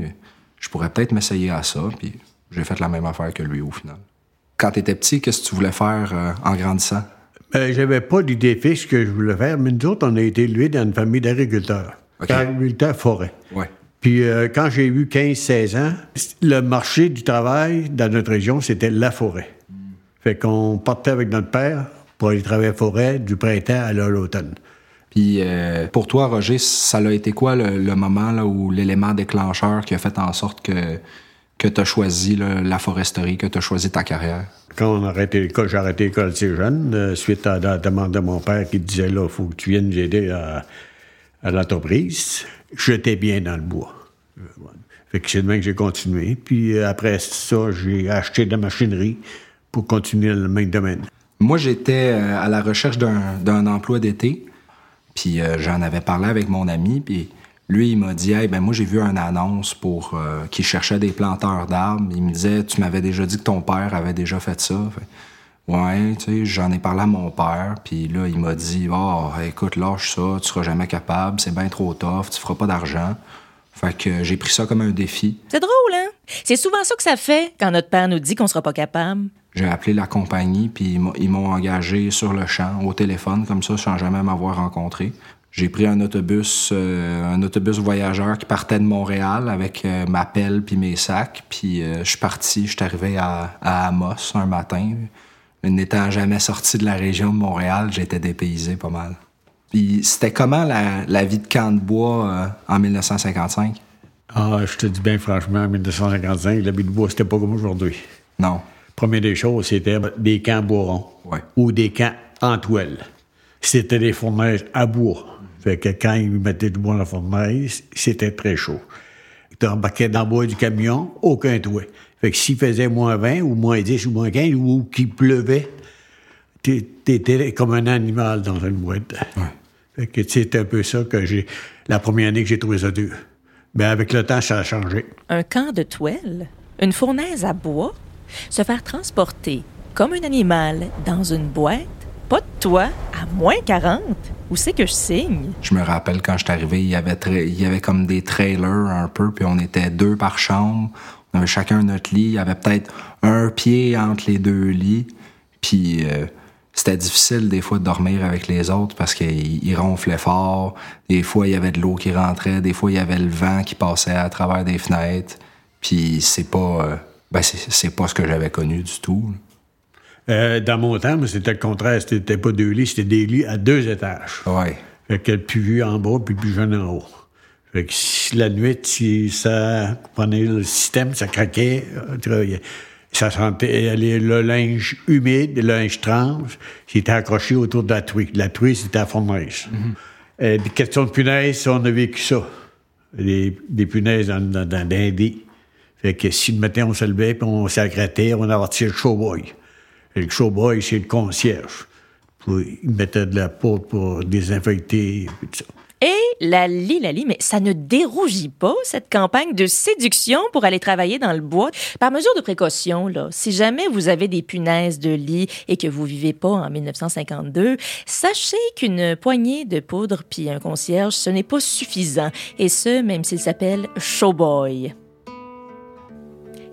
je 0.63 0.69
pourrais 0.69 0.89
peut-être 0.89 1.13
m'essayer 1.13 1.51
à 1.51 1.63
ça, 1.63 1.83
puis 1.99 2.15
j'ai 2.51 2.65
fait 2.65 2.81
la 2.81 2.89
même 2.89 3.05
affaire 3.05 3.35
que 3.35 3.43
lui 3.43 3.61
au 3.61 3.71
final. 3.71 3.97
Quand 4.57 4.71
tu 4.71 4.79
étais 4.79 4.95
petit, 4.95 5.21
qu'est-ce 5.21 5.43
que 5.43 5.49
tu 5.49 5.55
voulais 5.57 5.73
faire 5.73 6.13
euh, 6.15 6.33
en 6.45 6.55
grandissant? 6.55 7.03
Ben, 7.53 7.73
j'avais 7.73 8.01
pas 8.01 8.23
d'idée 8.23 8.55
fixe 8.55 8.87
que 8.87 9.05
je 9.05 9.11
voulais 9.11 9.37
faire, 9.37 9.59
mais 9.59 9.73
nous 9.73 9.87
autres, 9.87 10.09
on 10.09 10.17
a 10.17 10.23
été 10.23 10.45
élevés 10.45 10.69
dans 10.69 10.85
une 10.85 10.95
famille 10.95 11.21
d'agriculteurs. 11.21 11.99
Agriculteurs 12.21 12.97
forêt. 12.97 13.35
Ouais. 13.55 13.69
Puis 14.01 14.23
euh, 14.23 14.49
quand 14.49 14.71
j'ai 14.71 14.87
eu 14.87 15.05
15-16 15.05 15.77
ans, 15.77 15.93
le 16.41 16.61
marché 16.61 17.09
du 17.09 17.25
travail 17.25 17.91
dans 17.91 18.11
notre 18.11 18.31
région, 18.31 18.61
c'était 18.61 18.91
la 18.91 19.11
forêt. 19.11 19.51
Fait 20.21 20.37
qu'on 20.39 20.79
partait 20.79 21.11
avec 21.11 21.29
notre 21.29 21.51
père 21.51 21.87
pour 22.17 22.29
aller 22.29 22.43
travailler 22.43 22.69
à 22.69 22.73
la 22.73 22.77
forêt 22.77 23.19
du 23.19 23.37
printemps 23.37 23.83
à 23.83 23.93
l'automne. 23.93 24.55
Puis 25.15 25.41
euh, 25.41 25.89
pour 25.89 26.07
toi, 26.07 26.27
Roger, 26.27 26.57
ça 26.57 26.97
a 26.97 27.13
été 27.13 27.33
quoi 27.33 27.55
le, 27.55 27.95
moment 27.95 28.33
là, 28.33 28.47
où 28.47 28.71
l'élément 28.71 29.13
déclencheur 29.13 29.85
qui 29.85 29.95
a 29.95 29.99
fait 29.99 30.19
en 30.19 30.33
sorte 30.33 30.63
que, 30.63 30.99
que 31.59 31.69
tu 31.69 31.81
as 31.83 31.85
choisi 31.85 32.35
la 32.37 32.79
foresterie, 32.79 33.37
que 33.37 33.47
tu 33.47 33.59
as 33.59 33.61
choisi 33.61 33.91
ta 33.91 34.05
carrière? 34.05 34.47
Quand 34.75 34.97
on 34.97 35.05
a 35.05 35.11
arrêté 35.11 35.41
l'école, 35.41 35.69
j'ai 35.69 35.77
arrêté 35.77 36.05
l'école 36.05 36.31
assez 36.31 36.57
jeune, 36.57 36.95
euh, 36.95 37.15
suite 37.15 37.47
à 37.47 37.59
la 37.59 37.77
demande 37.77 38.13
de 38.13 38.21
mon 38.21 38.41
père 38.41 38.69
qui 38.71 38.81
disait 38.81 39.11
là, 39.11 39.25
il 39.25 39.29
faut 39.29 39.45
que 39.45 39.55
tu 39.55 39.69
viennes 39.69 39.95
m'aider 39.95 40.31
à, 40.31 40.65
à 41.43 41.51
l'entreprise. 41.51 42.47
J'étais 42.75 43.17
bien 43.17 43.43
dans 43.43 43.57
le 43.57 43.63
bois. 43.63 43.95
Fait 45.11 45.21
que 45.21 45.31
c'est 45.31 45.43
demain 45.43 45.59
que 45.59 45.65
j'ai 45.65 45.75
continué. 45.75 46.37
Puis 46.37 46.79
euh, 46.79 46.89
après 46.89 47.19
ça, 47.19 47.71
j'ai 47.71 48.09
acheté 48.09 48.47
de 48.47 48.51
la 48.51 48.57
machinerie 48.57 49.19
pour 49.73 49.87
continuer 49.87 50.35
dans 50.35 50.41
le 50.41 50.49
même 50.49 50.71
domaine. 50.71 51.03
Moi, 51.39 51.59
j'étais 51.59 52.13
à 52.13 52.49
la 52.49 52.63
recherche 52.63 52.97
d'un 52.97 53.67
emploi 53.67 53.99
d'été. 53.99 54.47
Puis 55.15 55.41
euh, 55.41 55.59
j'en 55.59 55.83
avais 55.83 56.01
parlé 56.01 56.29
avec 56.29 56.49
mon 56.49 56.69
ami, 56.69 57.01
puis 57.01 57.29
lui, 57.69 57.93
il 57.93 57.97
m'a 57.97 58.15
dit, 58.15 58.33
hey, 58.33 58.49
ben 58.49 58.61
moi, 58.61 58.75
j'ai 58.75 58.85
vu 58.85 59.01
une 59.01 59.19
annonce 59.19 59.75
pour 59.75 60.13
euh, 60.15 60.45
qui 60.51 60.63
cherchait 60.63 60.99
des 60.99 61.11
planteurs 61.13 61.67
d'arbres. 61.67 62.13
Il 62.15 62.23
me 62.23 62.33
disait, 62.33 62.65
tu 62.65 62.81
m'avais 62.81 63.01
déjà 63.01 63.25
dit 63.25 63.39
que 63.39 63.43
ton 63.43 63.61
père 63.61 63.95
avait 63.95 64.13
déjà 64.13 64.41
fait 64.41 64.61
ça. 64.61 64.79
ouais, 65.69 66.15
tu 66.19 66.25
sais, 66.25 66.45
j'en 66.45 66.71
ai 66.73 66.79
parlé 66.79 67.03
à 67.03 67.07
mon 67.07 67.31
père, 67.31 67.77
puis 67.83 68.09
là, 68.09 68.27
il 68.29 68.39
m'a 68.39 68.55
dit, 68.55 68.89
oh, 68.91 69.31
écoute, 69.47 69.77
lâche 69.77 70.15
ça, 70.15 70.39
tu 70.41 70.49
seras 70.49 70.63
jamais 70.63 70.87
capable, 70.87 71.41
c'est 71.41 71.55
bien 71.55 71.69
trop 71.69 71.95
tough, 71.95 72.31
tu 72.31 72.41
feras 72.41 72.55
pas 72.55 72.67
d'argent. 72.67 73.15
Fait 73.75 73.97
que 73.97 74.23
j'ai 74.23 74.37
pris 74.37 74.53
ça 74.53 74.67
comme 74.67 74.83
un 74.83 74.91
défi. 74.91 75.39
C'est 75.49 75.61
drôle, 75.61 75.95
hein? 75.95 76.09
C'est 76.45 76.57
souvent 76.57 76.85
ça 76.85 76.95
que 76.95 77.03
ça 77.03 77.17
fait 77.17 77.55
quand 77.59 77.71
notre 77.71 77.89
père 77.89 78.07
nous 78.07 78.19
dit 78.19 78.35
qu'on 78.35 78.47
sera 78.47 78.61
pas 78.61 78.75
capable. 78.75 79.29
J'ai 79.55 79.67
appelé 79.67 79.93
la 79.93 80.07
compagnie, 80.07 80.69
puis 80.69 80.99
ils 81.19 81.31
m'ont 81.31 81.53
engagé 81.53 82.11
sur 82.11 82.33
le 82.33 82.47
champ, 82.47 82.83
au 82.85 82.95
téléphone, 82.95 83.45
comme 83.47 83.63
ça, 83.63 83.77
sans 83.77 83.99
jamais 83.99 84.23
m'avoir 84.23 84.57
rencontré. 84.57 85.13
J'ai 85.53 85.69
pris 85.69 85.87
un 85.87 86.01
autobus, 86.01 86.71
euh, 86.73 87.35
un 87.35 87.43
autobus 87.43 87.79
voyageur 87.79 88.39
qui 88.39 88.47
partait 88.47 88.79
de 88.79 88.85
Montréal 88.85 89.51
avec 89.51 89.85
euh, 89.85 90.07
ma 90.07 90.25
pelle 90.25 90.63
puis 90.63 90.79
mes 90.79 90.97
sacs. 90.97 91.45
Puis 91.51 91.83
euh, 91.83 91.99
je 92.05 92.09
suis 92.09 92.19
parti, 92.19 92.67
je 92.67 92.73
suis 92.73 92.83
arrivé 92.83 93.19
à, 93.19 93.51
Amos 93.61 94.33
un 94.35 94.47
matin. 94.47 94.95
N'étant 95.63 96.11
jamais 96.11 96.39
sorti 96.39 96.79
de 96.79 96.87
la 96.87 96.95
région 96.95 97.35
de 97.35 97.39
Montréal, 97.39 97.91
j'étais 97.93 98.19
dépaysé 98.19 98.77
pas 98.77 98.89
mal. 98.89 99.15
Puis 99.71 100.01
c'était 100.03 100.33
comment 100.33 100.65
la, 100.65 101.25
vie 101.25 101.39
de 101.39 101.47
camp 101.47 101.71
de 101.71 101.81
bois 101.81 102.51
en 102.67 102.79
1955? 102.79 103.81
Ah, 104.35 104.61
je 104.65 104.77
te 104.77 104.87
dis 104.87 105.01
bien 105.01 105.19
franchement, 105.19 105.61
en 105.61 105.69
1955, 105.69 106.65
la 106.65 106.71
vie 106.73 106.83
de 106.83 106.91
bois, 106.91 107.11
c'était 107.11 107.25
pas 107.25 107.39
comme 107.39 107.53
aujourd'hui. 107.53 107.97
Non. 108.39 108.61
Première 108.97 109.21
des 109.21 109.35
choses, 109.35 109.67
c'était 109.67 109.99
des 110.19 110.43
camps 110.43 110.63
bourrons 110.63 111.07
ou 111.57 111.73
des 111.73 111.91
camps 111.91 112.15
en 112.41 112.59
toile. 112.59 112.99
C'était 113.61 113.99
des 113.99 114.13
fournaises 114.13 114.65
à 114.75 114.87
bois. 114.87 115.39
Fait 115.61 115.79
que 115.79 115.91
quand 115.91 116.15
ils 116.15 116.31
mettaient 116.31 116.71
du 116.71 116.81
bois 116.81 116.95
dans 116.95 116.99
la 117.01 117.05
fournaise, 117.05 117.85
c'était 117.95 118.33
très 118.33 118.57
chaud. 118.57 118.81
Tu 119.59 119.67
embarquais 119.67 120.09
dans 120.09 120.25
le 120.25 120.29
bois 120.29 120.47
du 120.47 120.57
camion, 120.57 121.13
aucun 121.23 121.59
toit. 121.61 121.85
Fait 122.21 122.31
que 122.31 122.37
s'il 122.37 122.57
faisait 122.57 122.89
moins 122.89 123.17
20 123.17 123.41
ou 123.43 123.55
moins 123.55 123.81
10 123.81 124.07
ou 124.07 124.11
moins 124.11 124.31
15 124.31 124.55
ou 124.55 124.89
qu'il 124.93 125.11
pleuvait, 125.11 125.69
t'étais 126.63 127.53
comme 127.53 127.73
un 127.73 127.87
animal 127.87 128.43
dans 128.43 128.59
une 128.59 128.77
boîte. 128.77 129.15
Fait 129.95 130.07
que 130.07 130.23
c'est 130.27 130.55
un 130.57 130.65
peu 130.65 130.83
ça 130.83 131.05
que 131.05 131.25
j'ai... 131.25 131.47
La 131.89 131.99
première 131.99 132.29
année 132.29 132.43
que 132.43 132.49
j'ai 132.49 132.59
trouvé 132.59 132.79
ça 132.79 132.91
dur. 132.91 133.13
Mais 133.75 133.85
avec 133.85 134.13
le 134.13 134.25
temps, 134.25 134.41
ça 134.41 134.59
a 134.59 134.63
changé. 134.65 135.07
Un 135.29 135.43
camp 135.43 135.73
de 135.73 135.83
toile? 135.83 136.49
Une 136.81 136.93
fournaise 136.93 137.45
à 137.45 137.53
bois? 137.53 137.95
Se 138.51 138.63
faire 138.63 138.83
transporter 138.83 139.63
comme 139.95 140.15
un 140.15 140.25
animal 140.25 140.89
dans 141.05 141.23
une 141.23 141.47
boîte, 141.49 141.87
pas 142.29 142.41
de 142.41 142.47
toit, 142.61 142.89
à 143.13 143.27
moins 143.35 143.61
40. 143.65 144.01
Où 144.51 144.57
c'est 144.57 144.73
que 144.73 144.87
je 144.87 144.93
signe? 144.93 145.53
Je 145.63 145.75
me 145.75 145.83
rappelle 145.83 146.23
quand 146.23 146.37
je 146.39 146.45
suis 146.45 146.53
arrivé, 146.53 146.83
il 146.83 146.89
y 146.89 146.95
avait, 146.95 147.81
comme 147.81 148.07
des 148.07 148.23
trailers 148.23 148.65
un 148.65 149.09
peu, 149.09 149.33
puis 149.33 149.45
on 149.45 149.59
était 149.59 149.91
deux 149.91 150.17
par 150.17 150.39
chambre. 150.39 150.91
On 151.33 151.39
avait 151.39 151.47
chacun 151.47 151.83
notre 151.83 152.15
lit. 152.15 152.23
Il 152.23 152.33
y 152.33 152.39
avait 152.39 152.55
peut-être 152.55 152.93
un 153.23 153.49
pied 153.49 153.97
entre 153.97 154.25
les 154.27 154.39
deux 154.39 154.69
lits. 154.69 155.07
Puis 155.61 156.05
euh, 156.05 156.27
c'était 156.75 156.97
difficile 156.97 157.49
des 157.49 157.61
fois 157.61 157.79
de 157.79 157.85
dormir 157.85 158.25
avec 158.25 158.49
les 158.49 158.71
autres 158.71 158.97
parce 158.97 159.15
qu'ils 159.15 159.77
ronflaient 159.77 160.19
fort. 160.19 160.75
Des 161.09 161.23
fois, 161.23 161.47
il 161.47 161.53
y 161.53 161.57
avait 161.57 161.73
de 161.73 161.81
l'eau 161.81 161.95
qui 161.95 162.13
rentrait. 162.13 162.61
Des 162.61 162.73
fois, 162.73 162.91
il 162.91 162.95
y 162.95 163.01
avait 163.01 163.19
le 163.19 163.31
vent 163.31 163.63
qui 163.63 163.75
passait 163.75 164.17
à 164.17 164.29
travers 164.29 164.65
des 164.65 164.79
fenêtres. 164.79 165.37
Puis 165.81 166.21
c'est 166.21 166.51
pas... 166.51 166.59
Euh, 166.59 166.97
ben, 167.33 167.43
c'est 167.43 167.97
pas 167.97 168.09
ce 168.09 168.15
que 168.15 168.27
j'avais 168.27 168.51
connu 168.51 168.83
du 168.83 169.01
tout. 169.01 169.35
Euh, 170.29 170.61
dans 170.61 170.79
mon 170.79 170.99
temps, 170.99 171.19
c'était 171.27 171.53
le 171.53 171.59
contraire. 171.59 172.01
C'était 172.01 172.37
pas 172.37 172.53
deux 172.53 172.71
lits, 172.71 172.87
c'était 172.87 173.05
des 173.05 173.27
lits 173.27 173.45
à 173.45 173.57
deux 173.57 173.89
étages. 173.89 174.43
Oui. 174.47 174.75
Fait 175.09 175.19
que 175.19 175.37
plus 175.37 175.61
vieux 175.61 175.85
en 175.85 175.99
bas, 175.99 176.19
puis 176.25 176.35
plus 176.35 176.53
jeune 176.53 176.75
en 176.75 176.95
haut. 176.95 177.05
Fait 177.73 177.87
que 177.87 177.93
si 177.93 178.37
la 178.37 178.51
nuit, 178.51 178.79
si 178.83 179.31
ça 179.31 179.99
prenait 180.15 180.45
le 180.45 180.63
système, 180.63 181.15
ça 181.15 181.27
craquait, 181.27 181.85
euh, 182.27 182.59
ça 183.13 183.31
sentait 183.31 183.97
le 183.97 184.43
linge 184.43 184.97
humide, 185.09 185.57
le 185.57 185.63
linge 185.63 186.01
trans, 186.01 186.43
c'était 186.87 187.13
accroché 187.13 187.57
autour 187.57 187.83
de 187.83 187.95
la 187.95 188.03
truie. 188.03 188.31
La 188.35 188.49
truie, 188.49 188.77
c'était 188.77 188.99
la 188.99 189.07
fournaise. 189.07 189.67
Mm 189.71 189.93
des 190.43 190.71
questions 190.75 191.05
de 191.05 191.11
punaises, 191.11 191.69
on 191.69 191.85
a 191.85 191.91
vécu 191.91 192.21
ça. 192.21 192.45
Des, 193.13 193.53
punaises 193.87 194.27
dans, 194.29 194.41
dans, 194.41 194.69
dans, 194.69 194.89
fait 196.03 196.15
que 196.15 196.31
si 196.31 196.53
le 196.53 196.59
matin, 196.59 196.87
on 196.89 196.95
se 196.95 197.05
levait, 197.05 197.35
puis 197.35 197.49
on 197.49 197.69
s'aggrattait, 197.69 198.35
on 198.35 198.43
avertissait 198.43 198.87
le 198.87 198.93
showboy. 198.93 199.45
Et 200.17 200.21
le 200.21 200.29
showboy, 200.29 200.83
c'est 200.83 200.99
le 200.99 201.07
concierge. 201.07 201.87
il 202.49 202.91
mettait 202.91 203.27
de 203.27 203.37
la 203.37 203.49
poudre 203.49 203.87
pour 203.87 204.25
désinfecter, 204.25 205.23
et 205.23 205.27
tout 205.27 205.47
ça. 205.53 205.65
Et 206.05 206.45
la 206.45 206.67
lit, 206.67 206.99
la 206.99 207.13
lit, 207.13 207.25
mais 207.25 207.37
ça 207.39 207.61
ne 207.61 207.73
dérougit 207.73 208.49
pas 208.49 208.75
cette 208.83 209.09
campagne 209.09 209.55
de 209.55 209.67
séduction 209.67 210.41
pour 210.53 210.65
aller 210.65 210.81
travailler 210.81 211.21
dans 211.21 211.33
le 211.33 211.41
bois. 211.41 211.71
Par 212.01 212.11
mesure 212.11 212.35
de 212.35 212.41
précaution, 212.41 213.07
là, 213.07 213.29
si 213.31 213.53
jamais 213.53 213.87
vous 213.87 214.09
avez 214.09 214.27
des 214.27 214.43
punaises 214.43 214.99
de 214.99 215.11
lit 215.11 215.47
et 215.69 215.77
que 215.77 215.87
vous 215.87 216.05
vivez 216.05 216.33
pas 216.33 216.49
en 216.49 216.69
1952, 216.69 217.77
sachez 218.05 218.57
qu'une 218.75 219.15
poignée 219.15 219.65
de 219.65 219.79
poudre 219.79 220.25
puis 220.29 220.51
un 220.51 220.59
concierge, 220.59 221.15
ce 221.15 221.31
n'est 221.31 221.45
pas 221.45 221.61
suffisant. 221.61 222.33
Et 222.59 222.69
ce, 222.69 223.01
même 223.01 223.23
s'il 223.23 223.39
s'appelle 223.39 223.87
Showboy. 223.97 224.95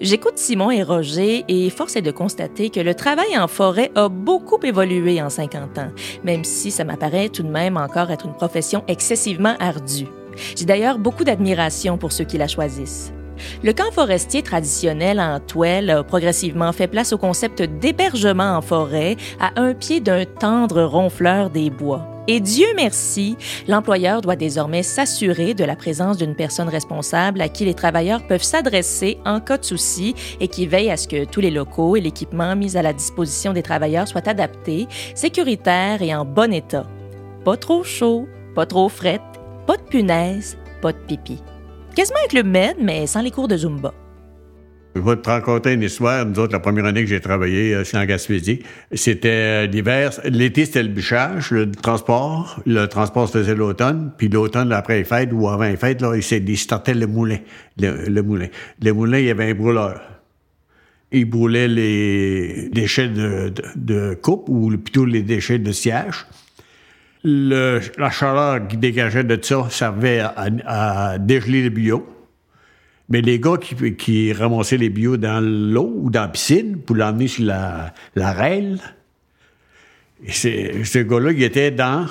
J'écoute 0.01 0.37
Simon 0.37 0.71
et 0.71 0.81
Roger 0.81 1.43
et 1.49 1.69
force 1.69 1.97
est 1.97 2.01
de 2.01 2.11
constater 2.11 2.69
que 2.69 2.79
le 2.79 2.95
travail 2.95 3.37
en 3.37 3.49
forêt 3.49 3.91
a 3.95 4.07
beaucoup 4.07 4.57
évolué 4.63 5.21
en 5.21 5.29
50 5.29 5.77
ans, 5.77 5.91
même 6.23 6.45
si 6.45 6.71
ça 6.71 6.85
m'apparaît 6.85 7.27
tout 7.27 7.43
de 7.43 7.49
même 7.49 7.75
encore 7.75 8.09
être 8.09 8.25
une 8.25 8.33
profession 8.33 8.85
excessivement 8.87 9.55
ardue. 9.59 10.07
J'ai 10.55 10.63
d'ailleurs 10.63 10.99
beaucoup 10.99 11.25
d'admiration 11.25 11.97
pour 11.97 12.13
ceux 12.13 12.23
qui 12.23 12.37
la 12.37 12.47
choisissent. 12.47 13.11
Le 13.63 13.73
camp 13.73 13.91
forestier 13.91 14.41
traditionnel 14.41 15.19
en 15.19 15.39
toile 15.39 15.89
a 15.89 16.03
progressivement 16.03 16.71
fait 16.71 16.87
place 16.87 17.13
au 17.13 17.17
concept 17.17 17.61
d'hébergement 17.61 18.57
en 18.57 18.61
forêt 18.61 19.17
à 19.39 19.51
un 19.59 19.73
pied 19.73 19.99
d'un 19.99 20.25
tendre 20.25 20.83
ronfleur 20.83 21.49
des 21.49 21.69
bois. 21.69 22.07
Et 22.31 22.39
Dieu 22.39 22.67
merci, 22.75 23.37
l'employeur 23.67 24.21
doit 24.21 24.35
désormais 24.35 24.83
s'assurer 24.83 25.55
de 25.55 25.63
la 25.63 25.75
présence 25.75 26.17
d'une 26.17 26.35
personne 26.35 26.69
responsable 26.69 27.41
à 27.41 27.49
qui 27.49 27.65
les 27.65 27.73
travailleurs 27.73 28.21
peuvent 28.27 28.43
s'adresser 28.43 29.17
en 29.25 29.39
cas 29.39 29.57
de 29.57 29.65
souci 29.65 30.13
et 30.39 30.47
qui 30.47 30.67
veille 30.67 30.91
à 30.91 30.97
ce 30.97 31.07
que 31.07 31.25
tous 31.25 31.39
les 31.39 31.49
locaux 31.49 31.95
et 31.95 32.01
l'équipement 32.01 32.55
mis 32.55 32.77
à 32.77 32.83
la 32.83 32.93
disposition 32.93 33.51
des 33.51 33.63
travailleurs 33.63 34.07
soient 34.07 34.29
adaptés, 34.29 34.87
sécuritaires 35.15 36.03
et 36.03 36.13
en 36.13 36.23
bon 36.23 36.53
état. 36.53 36.85
Pas 37.43 37.57
trop 37.57 37.83
chaud, 37.83 38.27
pas 38.53 38.67
trop 38.67 38.89
fret, 38.89 39.21
pas 39.65 39.77
de 39.77 39.83
punaise, 39.83 40.55
pas 40.83 40.93
de 40.93 40.99
pipi. 40.99 41.39
Quasiment 41.99 42.19
avec 42.19 42.31
le 42.31 42.43
med, 42.43 42.77
mais 42.81 43.07
sans 43.07 43.21
les 43.21 43.29
cours 43.29 43.49
de 43.49 43.57
Zumba. 43.57 43.93
Je 44.95 45.01
vais 45.01 45.17
te 45.17 45.29
raconter 45.29 45.73
une 45.73 45.83
histoire. 45.83 46.25
Nous 46.25 46.39
autres, 46.39 46.53
la 46.53 46.61
première 46.61 46.85
année 46.85 47.03
que 47.03 47.09
j'ai 47.09 47.19
travaillé 47.19 47.75
euh, 47.75 47.83
en 47.93 48.05
Gaspésie, 48.05 48.61
c'était 48.93 49.27
euh, 49.27 49.65
l'hiver. 49.65 50.11
L'été, 50.23 50.63
c'était 50.63 50.83
le 50.83 50.87
bûchage, 50.87 51.51
le 51.51 51.69
transport. 51.69 52.61
Le 52.65 52.85
transport 52.85 53.27
se 53.27 53.39
faisait 53.39 53.53
l'automne. 53.53 54.13
Puis 54.17 54.29
l'automne, 54.29 54.71
après 54.71 54.99
les 54.99 55.03
fêtes 55.03 55.31
ou 55.33 55.49
avant 55.49 55.65
les 55.65 55.75
fêtes, 55.75 56.01
là, 56.01 56.15
il 56.15 56.57
startait 56.57 56.93
le 56.93 57.05
moulin. 57.05 57.39
Le, 57.77 58.21
moulin. 58.21 58.47
Le 58.81 58.93
moulin, 58.93 59.19
il 59.19 59.25
y 59.25 59.29
avait 59.29 59.51
un 59.51 59.55
brûleur. 59.55 59.99
Il 61.11 61.25
brûlait 61.25 61.67
les 61.67 62.69
déchets 62.71 63.09
de, 63.09 63.51
de, 63.75 64.13
coupe 64.13 64.47
ou 64.47 64.69
plutôt 64.69 65.03
les 65.03 65.21
déchets 65.21 65.59
de 65.59 65.73
siège. 65.73 66.27
Le, 67.23 67.81
la 67.97 68.09
chaleur 68.09 68.67
qui 68.67 68.77
dégageait 68.77 69.23
de 69.23 69.37
ça 69.41 69.67
servait 69.69 70.21
à, 70.21 71.17
dégeler 71.19 71.63
le 71.63 71.69
bio. 71.69 72.07
Mais 73.09 73.21
les 73.21 73.39
gars 73.39 73.57
qui, 73.57 73.95
qui 73.95 74.31
ramassaient 74.31 74.77
les 74.77 74.89
bio 74.89 75.17
dans 75.17 75.43
l'eau 75.43 75.91
ou 75.95 76.09
dans 76.09 76.21
la 76.21 76.27
piscine 76.27 76.77
pour 76.77 76.95
l'emmener 76.95 77.27
sur 77.27 77.45
la, 77.45 77.93
la 78.15 78.31
rail, 78.31 78.79
ce 80.27 80.99
gars-là, 80.99 81.31
il 81.31 81.43
était 81.43 81.71
dans 81.71 82.05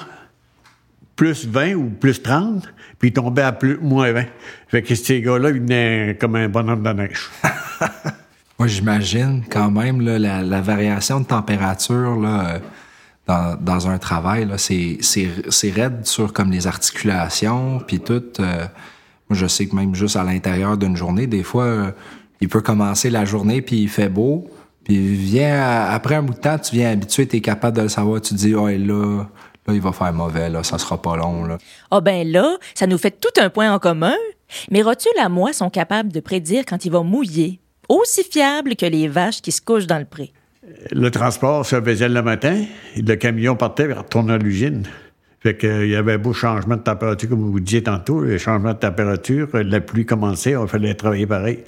plus 1.19 1.47
20 1.47 1.75
ou 1.75 1.91
plus 1.91 2.23
30, 2.23 2.73
puis 2.99 3.09
il 3.09 3.13
tombait 3.13 3.43
à 3.43 3.53
plus, 3.53 3.77
moins 3.79 4.13
20. 4.13 4.25
Fait 4.69 4.83
que 4.83 4.95
ces 4.95 5.21
gars-là, 5.21 5.51
ils 5.51 5.61
venaient 5.61 6.17
comme 6.19 6.37
un 6.37 6.49
bonhomme 6.49 6.83
de 6.83 6.91
neige. 6.91 7.29
Moi, 8.59 8.69
j'imagine 8.69 9.43
quand 9.51 9.71
même 9.71 10.01
la, 10.01 10.43
la, 10.43 10.61
variation 10.61 11.21
de 11.21 11.27
température 11.27 12.17
là, 12.17 12.55
euh, 12.55 12.59
dans, 13.29 13.89
un 13.89 13.99
travail, 13.99 14.49
c'est 14.57 15.71
raide 15.71 16.07
sur 16.07 16.33
comme 16.33 16.51
les 16.51 16.67
articulations, 16.67 17.81
puis 17.87 18.01
tout. 18.01 18.23
Euh, 18.41 18.67
je 19.31 19.47
sais 19.47 19.67
que 19.67 19.77
même 19.77 19.95
juste 19.95 20.17
à 20.17 20.25
l'intérieur 20.25 20.79
d'une 20.79 20.97
journée, 20.97 21.27
des 21.27 21.43
fois, 21.43 21.65
euh, 21.65 21.91
il 22.41 22.49
peut 22.49 22.63
commencer 22.63 23.11
la 23.11 23.27
journée 23.27 23.61
puis 23.61 23.83
il 23.83 23.89
fait 23.89 24.09
beau. 24.09 24.49
Puis 24.85 24.97
vient 25.15 25.87
après 25.91 26.15
un 26.15 26.23
bout 26.23 26.33
de 26.33 26.39
temps, 26.39 26.59
tu 26.59 26.75
viens 26.75 26.91
habitué, 26.91 27.29
tu 27.29 27.37
es 27.37 27.41
capable 27.43 27.77
de 27.77 27.83
le 27.83 27.89
savoir. 27.91 28.23
Tu 28.23 28.31
te 28.31 28.39
dis, 28.39 28.55
oh, 28.55 28.69
là, 28.69 29.27
là, 29.67 29.75
il 29.75 29.83
va 29.83 29.93
faire 29.93 30.15
mauvais, 30.15 30.49
là, 30.49 30.63
ça 30.63 30.79
sera 30.79 31.01
pas 31.03 31.17
long. 31.17 31.45
Là. 31.45 31.59
Ah 31.91 32.01
ben 32.01 32.27
là, 32.27 32.57
ça 32.75 32.87
nous 32.87 32.97
fait 32.97 33.21
tout 33.21 33.39
un 33.39 33.51
point 33.51 33.71
en 33.71 33.79
commun. 33.79 34.17
Mais 34.71 34.81
rotules 34.81 35.13
à 35.21 35.29
moi 35.29 35.53
sont 35.53 35.69
capables 35.69 36.11
de 36.11 36.21
prédire 36.21 36.65
quand 36.67 36.87
il 36.87 36.91
va 36.91 37.03
mouiller, 37.03 37.61
aussi 37.91 38.25
fiable 38.25 38.77
que 38.77 38.87
les 38.87 39.09
vaches 39.09 39.43
qui 39.43 39.53
se 39.53 39.61
couchent 39.61 39.87
dans 39.87 39.99
le 39.99 40.07
pré. 40.07 40.33
Le 40.93 41.11
transport 41.11 41.65
se 41.65 41.81
faisait 41.81 42.09
le 42.09 42.23
matin, 42.23 42.65
le 42.97 43.15
camion 43.15 43.57
partait 43.57 43.89
et 43.89 43.93
retournait 43.93 44.35
à 44.35 44.39
l'usine. 44.39 44.85
Fait 45.41 45.57
qu'il 45.57 45.87
y 45.87 45.95
avait 45.95 46.19
beau 46.19 46.33
changement 46.33 46.77
de 46.77 46.83
température, 46.83 47.29
comme 47.29 47.51
vous 47.51 47.61
disiez 47.61 47.83
tantôt, 47.83 48.21
le 48.21 48.39
changement 48.39 48.73
de 48.73 48.79
température, 48.79 49.49
la 49.55 49.81
pluie 49.81 50.05
commençait, 50.05 50.57
il 50.61 50.69
fallait 50.69 50.95
travailler 50.95 51.27
pareil. 51.27 51.65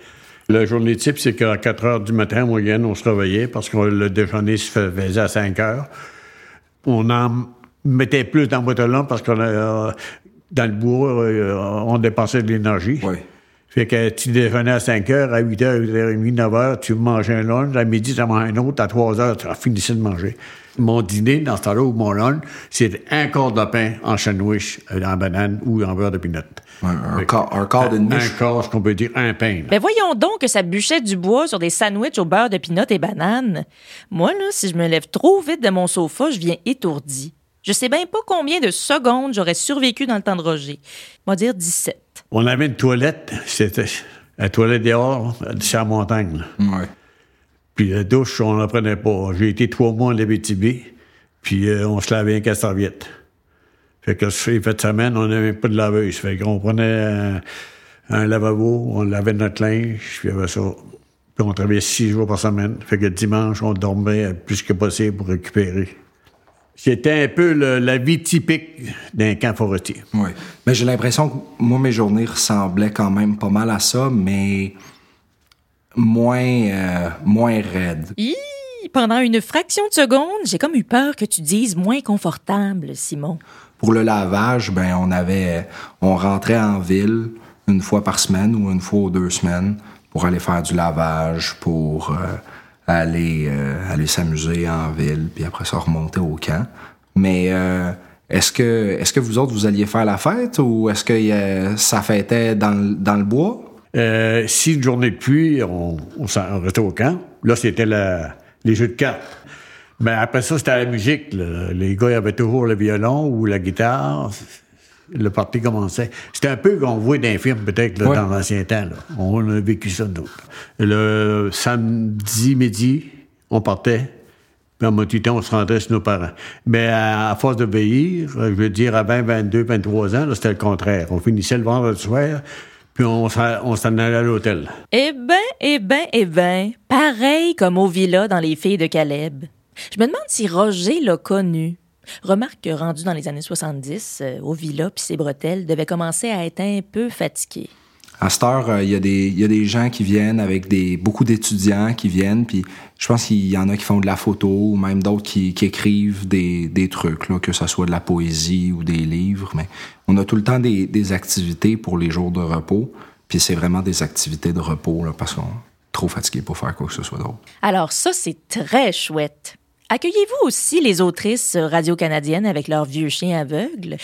La 0.48 0.66
journée 0.66 0.96
type, 0.96 1.18
c'est 1.18 1.34
qu'à 1.34 1.56
4 1.56 1.84
heures 1.84 2.00
du 2.00 2.12
matin, 2.12 2.42
en 2.42 2.48
moyenne, 2.48 2.84
on 2.84 2.96
se 2.96 3.08
réveillait 3.08 3.46
parce 3.46 3.68
que 3.68 3.76
le 3.76 4.10
déjeuner 4.10 4.56
se 4.56 4.90
faisait 4.90 5.20
à 5.20 5.28
5 5.28 5.58
heures. 5.60 5.86
On 6.86 7.08
en 7.08 7.46
mettait 7.84 8.24
plus 8.24 8.48
dans 8.48 8.60
le 8.60 8.86
long 8.86 9.04
parce 9.04 9.22
qu'on 9.22 9.40
a, 9.40 9.94
dans 10.50 10.66
le 10.66 10.72
bois, 10.72 11.22
euh, 11.22 11.54
on 11.54 11.98
dépensait 11.98 12.42
de 12.42 12.48
l'énergie. 12.48 12.98
Oui. 13.04 13.18
Fait 13.72 13.86
que 13.86 14.08
tu 14.08 14.30
déjeunais 14.30 14.72
à 14.72 14.80
5 14.80 15.08
heures, 15.10 15.32
à 15.32 15.38
8 15.38 15.62
heures, 15.62 15.80
8 15.80 15.92
h 15.92 16.14
30, 16.16 16.34
9 16.34 16.54
heures, 16.54 16.80
tu 16.80 16.94
mangeais 16.94 17.34
un 17.34 17.42
lunch, 17.44 17.76
à 17.76 17.84
midi, 17.84 18.16
tu 18.16 18.20
en 18.20 18.26
mangeais 18.26 18.50
un 18.50 18.56
autre, 18.56 18.82
à 18.82 18.88
3 18.88 19.20
heures, 19.20 19.36
tu 19.36 19.46
as 19.46 19.54
fini 19.54 19.80
de 19.80 19.94
manger. 19.94 20.36
Mon 20.76 21.02
dîner, 21.02 21.38
dans 21.38 21.56
ce 21.56 21.62
temps-là, 21.62 21.82
ou 21.82 21.92
mon 21.92 22.10
lunch, 22.10 22.42
c'était 22.68 23.04
un 23.12 23.28
quart 23.28 23.52
de 23.52 23.64
pain 23.66 23.92
en 24.02 24.16
sandwich, 24.16 24.80
euh, 24.90 25.00
en 25.04 25.16
banane 25.16 25.60
ou 25.64 25.84
en 25.84 25.94
beurre 25.94 26.10
de 26.10 26.18
pinot. 26.18 26.40
un, 26.82 27.24
quart, 27.24 27.54
un 27.54 27.64
quart 27.66 27.90
d'une. 27.90 28.12
Un 28.12 28.28
quart, 28.36 28.64
ce 28.64 28.70
qu'on 28.70 28.82
peut 28.82 28.94
dire, 28.94 29.10
un 29.14 29.34
pain. 29.34 29.62
Mais 29.70 29.78
voyons 29.78 30.14
donc 30.16 30.40
que 30.40 30.48
ça 30.48 30.62
bûchait 30.62 31.00
du 31.00 31.16
bois 31.16 31.46
sur 31.46 31.60
des 31.60 31.70
sandwichs 31.70 32.18
au 32.18 32.24
beurre 32.24 32.50
de 32.50 32.58
pinot 32.58 32.82
et 32.88 32.98
banane. 32.98 33.66
Moi, 34.10 34.32
là, 34.32 34.46
si 34.50 34.68
je 34.68 34.74
me 34.74 34.88
lève 34.88 35.06
trop 35.08 35.40
vite 35.42 35.62
de 35.62 35.70
mon 35.70 35.86
sofa, 35.86 36.30
je 36.32 36.40
viens 36.40 36.56
étourdi. 36.66 37.34
Je 37.62 37.72
sais 37.72 37.88
bien 37.88 38.06
pas 38.06 38.18
combien 38.26 38.58
de 38.58 38.70
secondes 38.70 39.34
j'aurais 39.34 39.54
survécu 39.54 40.06
dans 40.06 40.16
le 40.16 40.22
temps 40.22 40.34
de 40.34 40.42
Roger. 40.42 40.80
On 41.26 41.32
va 41.32 41.36
dire 41.36 41.54
17. 41.54 42.09
On 42.30 42.46
avait 42.46 42.66
une 42.66 42.76
toilette, 42.76 43.32
c'était 43.46 43.86
la 44.38 44.48
toilette 44.48 44.82
dehors, 44.82 45.36
sur 45.60 45.78
la 45.78 45.84
montagne. 45.84 46.44
Ouais. 46.58 46.86
Puis 47.74 47.88
la 47.90 48.04
douche, 48.04 48.40
on 48.40 48.54
n'en 48.54 48.68
prenait 48.68 48.96
pas. 48.96 49.30
J'ai 49.36 49.48
été 49.48 49.68
trois 49.68 49.92
mois 49.92 50.12
en 50.12 50.18
Abitibi, 50.18 50.82
puis 51.42 51.68
euh, 51.68 51.88
on 51.88 52.00
se 52.00 52.14
lavait 52.14 52.32
avec 52.32 52.46
la 52.46 52.54
serviette. 52.54 53.08
Fait 54.02 54.16
que 54.16 54.30
fait 54.30 54.60
de 54.60 54.80
semaine, 54.80 55.16
on 55.16 55.26
n'avait 55.26 55.52
pas 55.52 55.68
de 55.68 55.76
laveuse. 55.76 56.16
Fait 56.16 56.36
qu'on 56.36 56.58
prenait 56.58 57.40
un, 58.08 58.26
lavabo, 58.26 58.92
on 58.94 59.02
lavait 59.02 59.32
notre 59.32 59.62
linge, 59.62 60.18
puis 60.20 60.30
avait 60.30 60.48
ça. 60.48 60.60
Puis 61.34 61.46
on 61.46 61.52
travaillait 61.52 61.80
six 61.80 62.10
jours 62.10 62.26
par 62.26 62.38
semaine. 62.38 62.76
Fait 62.86 62.98
que 62.98 63.06
dimanche, 63.06 63.62
on 63.62 63.72
dormait 63.72 64.34
plus 64.34 64.62
que 64.62 64.72
possible 64.72 65.16
pour 65.16 65.28
récupérer. 65.28 65.88
C'était 66.82 67.24
un 67.24 67.28
peu 67.28 67.52
la 67.52 67.98
vie 67.98 68.22
typique 68.22 68.90
d'un 69.12 69.34
camp 69.34 69.54
forestier. 69.54 70.02
Oui. 70.14 70.30
Mais 70.66 70.74
j'ai 70.74 70.86
l'impression 70.86 71.28
que 71.28 71.36
moi, 71.58 71.78
mes 71.78 71.92
journées 71.92 72.24
ressemblaient 72.24 72.90
quand 72.90 73.10
même 73.10 73.36
pas 73.36 73.50
mal 73.50 73.68
à 73.68 73.78
ça, 73.78 74.08
mais 74.10 74.72
moins, 75.94 76.40
euh, 76.40 77.10
moins 77.22 77.60
raides. 77.60 78.14
Pendant 78.94 79.18
une 79.18 79.42
fraction 79.42 79.82
de 79.88 79.92
seconde, 79.92 80.46
j'ai 80.46 80.56
comme 80.56 80.74
eu 80.74 80.82
peur 80.82 81.16
que 81.16 81.26
tu 81.26 81.42
dises 81.42 81.76
moins 81.76 82.00
confortable, 82.00 82.96
Simon. 82.96 83.38
Pour 83.76 83.92
le 83.92 84.02
lavage, 84.02 84.70
ben 84.70 84.96
on 84.98 85.10
avait, 85.10 85.68
on 86.00 86.16
rentrait 86.16 86.58
en 86.58 86.78
ville 86.78 87.28
une 87.68 87.82
fois 87.82 88.02
par 88.02 88.18
semaine 88.18 88.54
ou 88.54 88.70
une 88.70 88.80
fois 88.80 89.00
ou 89.00 89.10
deux 89.10 89.28
semaines 89.28 89.76
pour 90.08 90.24
aller 90.24 90.40
faire 90.40 90.62
du 90.62 90.72
lavage, 90.72 91.56
pour 91.60 92.12
euh, 92.12 92.36
aller, 92.96 93.46
euh, 93.48 93.92
aller 93.92 94.06
s'amuser 94.06 94.68
en 94.68 94.90
ville, 94.92 95.28
puis 95.34 95.44
après 95.44 95.64
ça 95.64 95.78
remonter 95.78 96.20
au 96.20 96.36
camp. 96.36 96.66
Mais 97.16 97.48
euh, 97.50 97.92
est-ce 98.28 98.52
que, 98.52 98.98
est-ce 99.00 99.12
que 99.12 99.20
vous 99.20 99.38
autres, 99.38 99.52
vous 99.52 99.66
alliez 99.66 99.86
faire 99.86 100.04
la 100.04 100.16
fête 100.16 100.58
ou 100.58 100.88
est-ce 100.88 101.04
que 101.04 101.12
euh, 101.12 101.76
ça 101.76 102.02
fêtait 102.02 102.54
dans, 102.54 102.96
dans 102.98 103.16
le 103.16 103.24
bois? 103.24 103.66
si 104.46 104.74
une 104.74 104.82
journée 104.84 105.10
de 105.10 105.16
pluie, 105.16 105.64
on, 105.64 105.96
on, 106.16 106.66
au 106.78 106.92
camp. 106.92 107.18
Là, 107.42 107.56
c'était 107.56 107.86
les 107.86 108.74
jeux 108.76 108.86
de 108.86 108.92
cartes. 108.92 109.20
Mais 109.98 110.12
après 110.12 110.42
ça, 110.42 110.58
c'était 110.58 110.84
la 110.84 110.88
musique. 110.88 111.32
Les 111.32 111.96
gars 111.96 112.16
avaient 112.16 112.32
toujours 112.32 112.66
le 112.66 112.76
violon 112.76 113.26
ou 113.26 113.46
la 113.46 113.58
guitare 113.58 114.30
le 115.12 115.30
parti 115.30 115.60
commençait. 115.60 116.10
C'était 116.32 116.48
un 116.48 116.56
peu 116.56 116.76
qu'on 116.76 116.96
voit 116.96 117.18
d'infirme, 117.18 117.60
peut-être, 117.60 117.98
dans 117.98 118.26
l'ancien 118.26 118.64
temps. 118.64 118.88
On 119.18 119.48
a 119.48 119.60
vécu 119.60 119.90
ça, 119.90 120.04
nous. 120.06 120.28
Le 120.78 121.50
samedi 121.52 122.54
midi, 122.56 123.06
on 123.50 123.60
partait. 123.60 124.10
Puis 124.78 124.88
en 124.88 124.92
moitié 124.92 125.20
on 125.28 125.42
se 125.42 125.50
rendait 125.50 125.78
chez 125.78 125.92
nos 125.92 126.00
parents. 126.00 126.30
Mais 126.64 126.88
à, 126.88 127.36
force 127.38 127.56
de 127.56 127.66
veiller, 127.66 128.26
je 128.26 128.38
veux 128.38 128.70
dire, 128.70 128.94
à 128.94 129.02
20, 129.02 129.22
22, 129.22 129.64
23 129.64 130.16
ans, 130.16 130.34
c'était 130.34 130.48
le 130.48 130.54
contraire. 130.54 131.08
On 131.10 131.18
finissait 131.18 131.58
le 131.58 131.64
vendredi 131.64 132.00
soir, 132.00 132.40
puis 132.94 133.04
on 133.04 133.28
s'en 133.28 133.98
allait 133.98 134.16
à 134.16 134.22
l'hôtel. 134.22 134.70
Eh 134.90 135.12
ben, 135.12 135.34
eh 135.60 135.78
ben, 135.80 136.06
eh 136.14 136.24
ben. 136.24 136.70
Pareil 136.88 137.54
comme 137.56 137.76
au 137.76 137.88
villa 137.88 138.26
dans 138.26 138.38
Les 138.38 138.56
Filles 138.56 138.78
de 138.78 138.86
Caleb. 138.86 139.44
Je 139.92 140.00
me 140.00 140.06
demande 140.06 140.22
si 140.28 140.48
Roger 140.48 141.00
l'a 141.02 141.18
connu. 141.18 141.76
Remarque 142.22 142.58
que 142.62 142.70
rendu 142.70 143.04
dans 143.04 143.12
les 143.12 143.28
années 143.28 143.42
70, 143.42 144.18
euh, 144.20 144.40
au 144.40 144.52
villa 144.52 144.90
puis 144.90 145.04
ses 145.04 145.16
bretelles 145.16 145.66
devaient 145.66 145.86
commencer 145.86 146.30
à 146.30 146.44
être 146.44 146.60
un 146.60 146.80
peu 146.82 147.08
fatiguées. 147.08 147.70
À 148.22 148.28
cette 148.28 148.42
heure, 148.42 148.68
euh, 148.68 148.82
il 148.82 148.90
y, 148.90 148.94
a 148.94 149.00
des, 149.00 149.30
y 149.30 149.44
a 149.44 149.48
des 149.48 149.64
gens 149.64 149.88
qui 149.88 150.04
viennent 150.04 150.40
avec 150.40 150.68
des 150.68 150.98
beaucoup 150.98 151.24
d'étudiants 151.24 151.94
qui 151.94 152.08
viennent, 152.08 152.44
puis 152.44 152.62
je 152.98 153.06
pense 153.08 153.24
qu'il 153.24 153.46
y 153.46 153.56
en 153.56 153.70
a 153.70 153.78
qui 153.78 153.84
font 153.84 153.98
de 153.98 154.04
la 154.04 154.16
photo 154.16 154.48
ou 154.48 154.76
même 154.76 155.02
d'autres 155.02 155.22
qui, 155.22 155.54
qui, 155.54 155.64
écrivent 155.64 156.28
des, 156.28 156.68
des 156.68 156.90
trucs, 156.90 157.30
là, 157.30 157.38
que 157.38 157.52
ce 157.52 157.66
soit 157.66 157.86
de 157.86 157.90
la 157.90 158.00
poésie 158.00 158.72
ou 158.72 158.84
des 158.84 158.92
livres. 158.92 159.52
Mais 159.54 159.68
on 160.06 160.18
a 160.18 160.26
tout 160.26 160.36
le 160.36 160.44
temps 160.44 160.58
des, 160.58 160.86
des 160.86 161.12
activités 161.12 161.78
pour 161.78 161.96
les 161.96 162.10
jours 162.10 162.30
de 162.30 162.40
repos, 162.40 162.92
puis 163.26 163.40
c'est 163.40 163.54
vraiment 163.54 163.80
des 163.80 164.02
activités 164.02 164.52
de 164.52 164.60
repos 164.60 165.02
là, 165.02 165.12
parce 165.16 165.32
qu'on 165.32 165.42
est 165.42 165.92
trop 165.92 166.08
fatigué 166.08 166.42
pour 166.42 166.58
faire 166.58 166.74
quoi 166.76 166.88
que 166.88 166.92
ce 166.92 167.02
soit 167.02 167.18
d'autre. 167.18 167.38
Alors 167.62 167.90
ça, 167.90 168.12
c'est 168.12 168.36
très 168.48 168.92
chouette. 168.92 169.56
Accueillez-vous 169.92 170.46
aussi 170.46 170.80
les 170.80 171.00
autrices 171.00 171.56
radio-canadiennes 171.56 172.46
avec 172.46 172.68
leurs 172.68 172.84
vieux 172.84 173.08
chiens 173.08 173.40
aveugles? 173.40 173.96